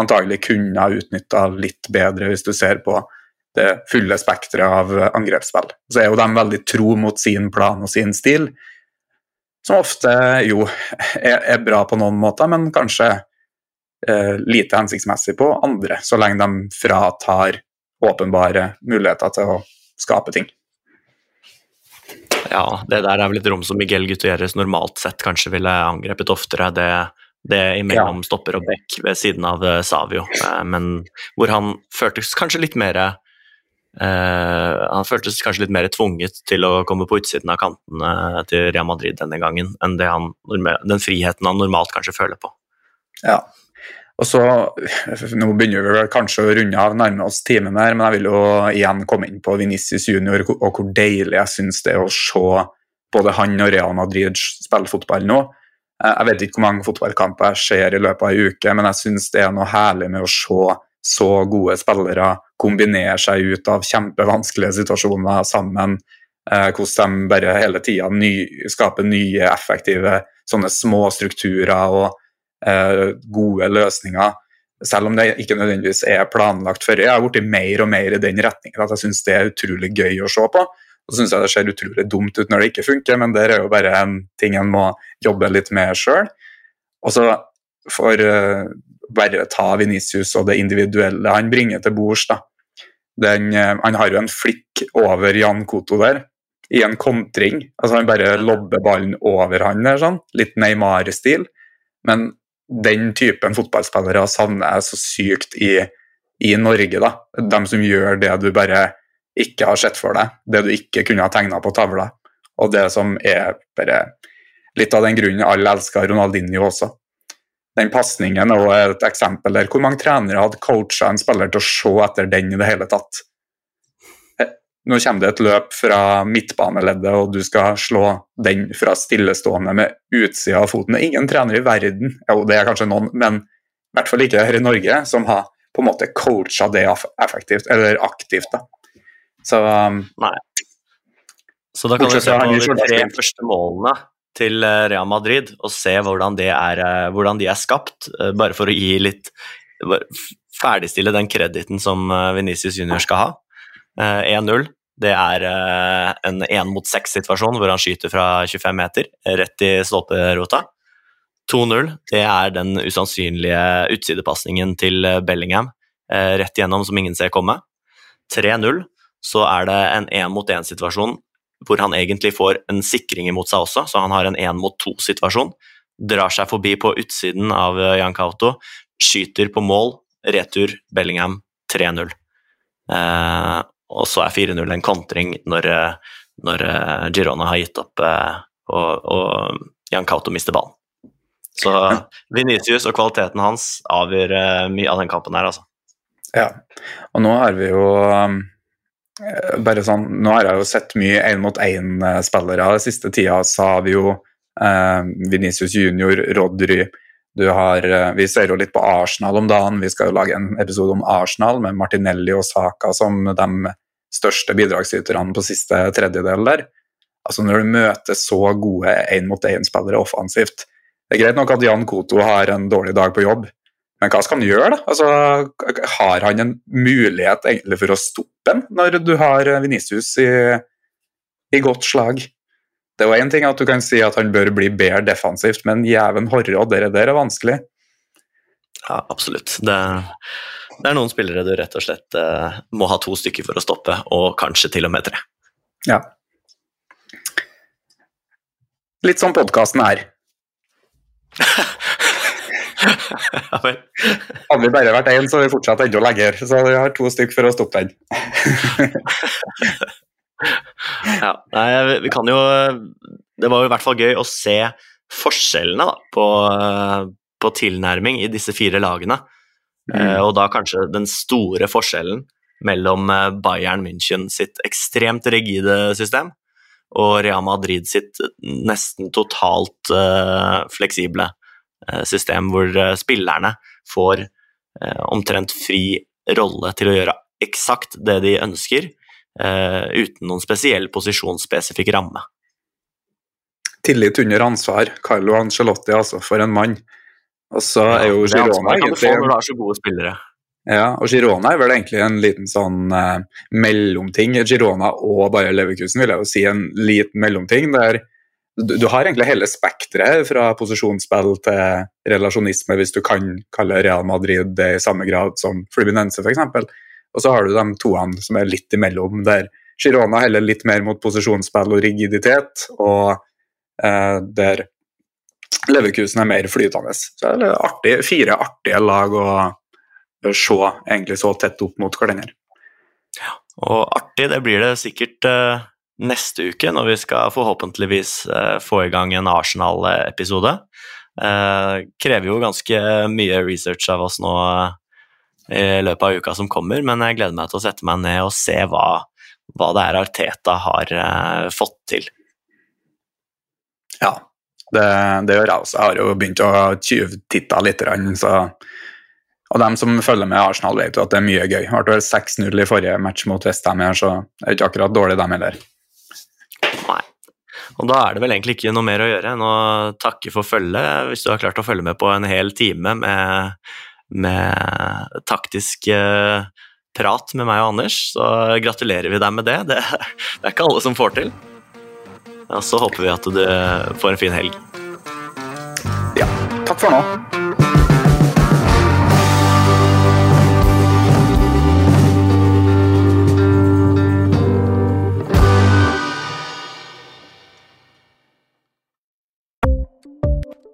[0.00, 2.98] antagelig kunne ha utnytta litt bedre, hvis du ser på
[3.56, 5.72] det fulle spekteret av angrepsspill.
[5.92, 8.50] Så er jo de veldig tro mot sin plan og sin stil,
[9.66, 10.12] som ofte
[10.46, 10.64] jo
[11.20, 16.40] er, er bra på noen måter, men kanskje eh, lite hensiktsmessig på andre, så lenge
[16.40, 17.60] de fratar
[18.00, 19.58] åpenbare muligheter til å
[20.00, 20.48] skape ting.
[22.48, 26.32] Ja, det der er vel et rom som Miguel Gutierrez normalt sett kanskje ville angrepet
[26.32, 26.70] oftere.
[26.74, 26.90] Det,
[27.50, 28.28] det imellom ja.
[28.28, 31.02] stopper og bekk ved siden av eh, Savio, eh, men
[31.38, 33.02] hvor han føltes kanskje litt mer
[33.90, 38.68] Uh, han føltes kanskje litt mer tvunget til å komme på utsiden av kantene til
[38.70, 42.52] Real Madrid denne gangen enn han, den friheten han normalt kanskje føler på.
[43.24, 43.40] Ja,
[44.20, 44.40] og så,
[45.40, 48.28] Nå begynner vi vel kanskje å runde av, nærme oss timen her, men jeg vil
[48.28, 52.12] jo igjen komme inn på Venicius junior og hvor deilig jeg syns det er å
[52.12, 52.66] se
[53.10, 55.40] både han og Real Madrid spille fotball nå.
[56.04, 58.90] Eh, jeg vet ikke hvor mange fotballkamper jeg ser i løpet av ei uke, men
[58.90, 60.78] jeg syns det er noe herlig med å se
[61.10, 65.96] så gode spillere kombinere seg ut av kjempevanskelige situasjoner sammen.
[66.50, 68.34] Eh, hvordan de bare hele tida ny,
[68.68, 71.88] skaper nye, effektive sånne små strukturer.
[71.88, 72.19] og
[72.60, 74.34] gode løsninger.
[74.84, 77.02] Selv om det ikke nødvendigvis er planlagt før.
[77.04, 79.90] Jeg har blitt mer og mer i den retningen at jeg syns det er utrolig
[79.96, 80.64] gøy å se på.
[80.64, 83.46] Og så syns jeg det ser utrolig dumt ut når det ikke funker, men det
[83.46, 84.86] er jo bare en ting en må
[85.24, 86.30] jobbe litt med sjøl.
[87.04, 87.24] Og så
[87.90, 88.70] for uh,
[89.10, 92.28] bare ta Venicius og det individuelle han bringer til bords.
[92.30, 96.24] uh, han har jo en flikk over Jan Koto der,
[96.70, 97.64] i en kontring.
[97.82, 100.20] Altså Han bare lobber ballen over han der, sånn.
[100.38, 101.48] Litt Neymar-stil.
[102.06, 102.30] Men
[102.70, 105.74] den typen fotballspillere savner jeg så sykt i,
[106.44, 107.00] i, Norge.
[107.02, 107.12] da.
[107.38, 108.92] De som gjør det du bare
[109.38, 112.08] ikke har sett for deg, det du ikke kunne ha tegna på tavla.
[112.60, 114.02] Og det som er bare
[114.78, 116.90] litt av den grunnen alle elsker Ronaldinho også.
[117.78, 119.68] Den pasningen er et eksempel der.
[119.70, 122.88] Hvor mange trenere hadde coacha en spiller til å se etter den i det hele
[122.90, 123.22] tatt?
[124.88, 128.04] Nå kommer det et løp fra midtbaneleddet, og du skal slå
[128.40, 130.96] den fra stillestående med utsida av foten.
[130.96, 134.24] Det er ingen trener i verden, jo det er kanskje noen, men i hvert fall
[134.24, 136.86] ikke her i Norge, som har på en måte coacha det
[137.22, 138.48] effektivt, eller aktivt.
[138.54, 138.64] da.
[139.46, 140.32] Så um, Nei.
[141.76, 143.94] Så da kan vi se på de tre første målene
[144.36, 148.56] til eh, Real Madrid og se hvordan, er, eh, hvordan de er skapt, eh, bare
[148.56, 149.32] for å gi litt
[150.60, 153.28] Ferdigstille den krediten som Venicius Junior skal ha.
[154.00, 154.60] 1-0.
[154.60, 154.68] Eh,
[155.00, 159.08] det er eh, en én mot seks-situasjon hvor han skyter fra 25 meter,
[159.40, 160.64] rett i stolperota.
[161.50, 163.62] 2-0, det er den usannsynlige
[163.96, 165.72] utsidepasningen til eh, Bellingham,
[166.10, 167.54] rett igjennom som ingen ser komme.
[168.34, 168.80] 3-0,
[169.22, 171.14] så er det en én mot én-situasjon
[171.68, 174.74] hvor han egentlig får en sikring imot seg også, så han har en én mot
[174.80, 175.52] to-situasjon.
[176.00, 178.54] Drar seg forbi på utsiden av Jan Kauto,
[178.98, 179.98] skyter på mål,
[180.34, 181.38] retur Bellingham
[181.70, 182.10] 3-0.
[182.90, 186.14] Eh, og så er 4-0 en kontring når, eh,
[186.46, 188.36] når, eh, Girona har gitt opp eh,
[188.70, 190.76] og, og Jan Kauto mister ballen.
[191.60, 191.72] Så
[192.32, 195.66] Venitius og kvaliteten hans avgjør mye av den kampen her, altså.
[196.32, 196.46] Ja,
[197.10, 197.82] og nå har vi jo
[199.60, 203.40] bare sånn, Nå har jeg jo sett mye én-mot-én-spillere den siste tida.
[203.44, 204.20] Savio,
[204.60, 206.84] eh, Venitius junior, Rodry.
[207.38, 207.84] Du har,
[208.16, 209.78] vi ser jo litt på Arsenal om dagen.
[209.82, 213.74] Vi skal jo lage en episode om Arsenal med Martinelli og Saka som de
[214.10, 216.64] største bidragsyterne på siste tredjedel der.
[217.26, 222.20] Altså Når du møter så gode én-mot-én-spillere offensivt Det er greit nok at Jan Koto
[222.24, 223.44] har en dårlig dag på jobb,
[224.00, 224.68] men hva skal han gjøre?
[224.72, 224.78] da?
[224.88, 225.06] Altså,
[225.98, 230.28] Har han en mulighet egentlig for å stoppe ham når du har Venicius i,
[231.52, 232.22] i godt slag?
[233.00, 235.62] Det er jo én ting at du kan si at han bør bli bedre defensivt,
[235.64, 237.56] men jæven horre, og det der er vanskelig.
[238.84, 239.56] Ja, absolutt.
[239.64, 239.78] Det
[240.80, 243.64] det er noen spillere du rett og slett eh, må ha to stykker for å
[243.64, 245.18] stoppe, og kanskje til og med tre.
[245.88, 245.98] Ja.
[249.04, 250.06] Litt som podkasten er.
[253.60, 256.32] Hadde vi bare vært én, så hadde vi fortsatt enda lenger.
[256.40, 257.92] Så vi har to stykker for å stoppe den.
[261.20, 262.38] ja, nei, vi kan jo
[263.40, 264.56] Det var jo i hvert fall gøy å se
[265.10, 266.26] forskjellene da, på,
[267.42, 269.16] på, tilnærming i disse fire lagene.
[269.90, 270.20] Mm.
[270.22, 272.22] Og da kanskje den store forskjellen
[272.62, 273.10] mellom
[273.42, 276.30] Bayern München sitt ekstremt rigide system
[277.00, 282.70] og Real Madrid sitt nesten totalt uh, fleksible uh, system, hvor
[283.00, 283.56] spillerne
[283.90, 284.28] får
[285.10, 285.98] omtrent fri
[286.38, 288.86] rolle til å gjøre eksakt det de ønsker,
[289.40, 292.22] uten noen spesiell posisjonsspesifikk ramme.
[293.86, 294.92] Tillit under ansvar.
[295.02, 296.76] Carlo Angelotti, altså, for en mann.
[297.50, 300.12] Og så er jo Girona egentlig kan du når du har så gode spillere.
[300.68, 304.36] Ja, og Girona er vel egentlig en liten sånn eh, mellomting.
[304.46, 307.72] Girona og bare Leverkusen vil jeg jo si en liten mellomting.
[307.74, 308.02] der
[308.60, 314.04] du, du har egentlig hele spekteret fra posisjonsspill til relasjonisme, hvis du kan kalle Real
[314.06, 316.42] Madrid det i samme grad som Fluminense f.eks.
[317.14, 319.48] Og så har du de toene som er litt imellom, der
[319.80, 323.16] Girona heller litt mer mot posisjonsspill og rigiditet, og
[323.82, 324.66] eh, der
[325.70, 326.92] Leverkusen er mer flytende.
[326.96, 329.12] Så det er artig, fire artige lag.
[329.14, 330.56] å se
[330.88, 332.32] egentlig så tett opp mot hverandre.
[333.18, 333.34] Ja,
[333.66, 335.66] og artig det blir det sikkert eh,
[336.00, 340.58] neste uke, når vi skal forhåpentligvis eh, få i gang en Arsenal-episode.
[341.20, 342.76] Uh, krever jo ganske
[343.12, 344.30] mye research av oss nå
[345.50, 348.22] i løpet av uka som kommer, men jeg gleder meg til å sette meg ned
[348.22, 348.86] og se hva,
[349.58, 350.92] hva det er Arteta har
[351.54, 352.06] fått til.
[354.00, 354.14] Ja,
[354.70, 354.84] det,
[355.26, 355.76] det, gjør jeg også.
[355.76, 357.84] Jeg har jo begynt å tjuvtitte litt,
[358.20, 358.34] så
[359.50, 361.64] og dem som følger med Arsenal, vet jo at det er mye gøy.
[361.66, 365.16] Det ble 6-0 i forrige match mot Westham her, så det er ikke akkurat dårlig,
[365.18, 365.56] dem heller.
[366.86, 367.00] Nei.
[367.80, 369.54] Og da er det vel egentlig ikke noe mer å gjøre enn å
[369.98, 373.56] takke for følget, hvis du har klart å følge med på en hel time med,
[374.10, 376.48] med taktisk uh,
[376.96, 378.00] prat med meg og Anders.
[378.14, 378.26] Så
[378.64, 379.60] gratulerer vi deg med det.
[379.70, 381.32] Det, det er ikke alle som får til.
[382.50, 383.42] Og så håper vi at du
[384.02, 384.56] får en fin helg.
[386.18, 386.26] Ja.
[386.66, 387.69] Takk for nå.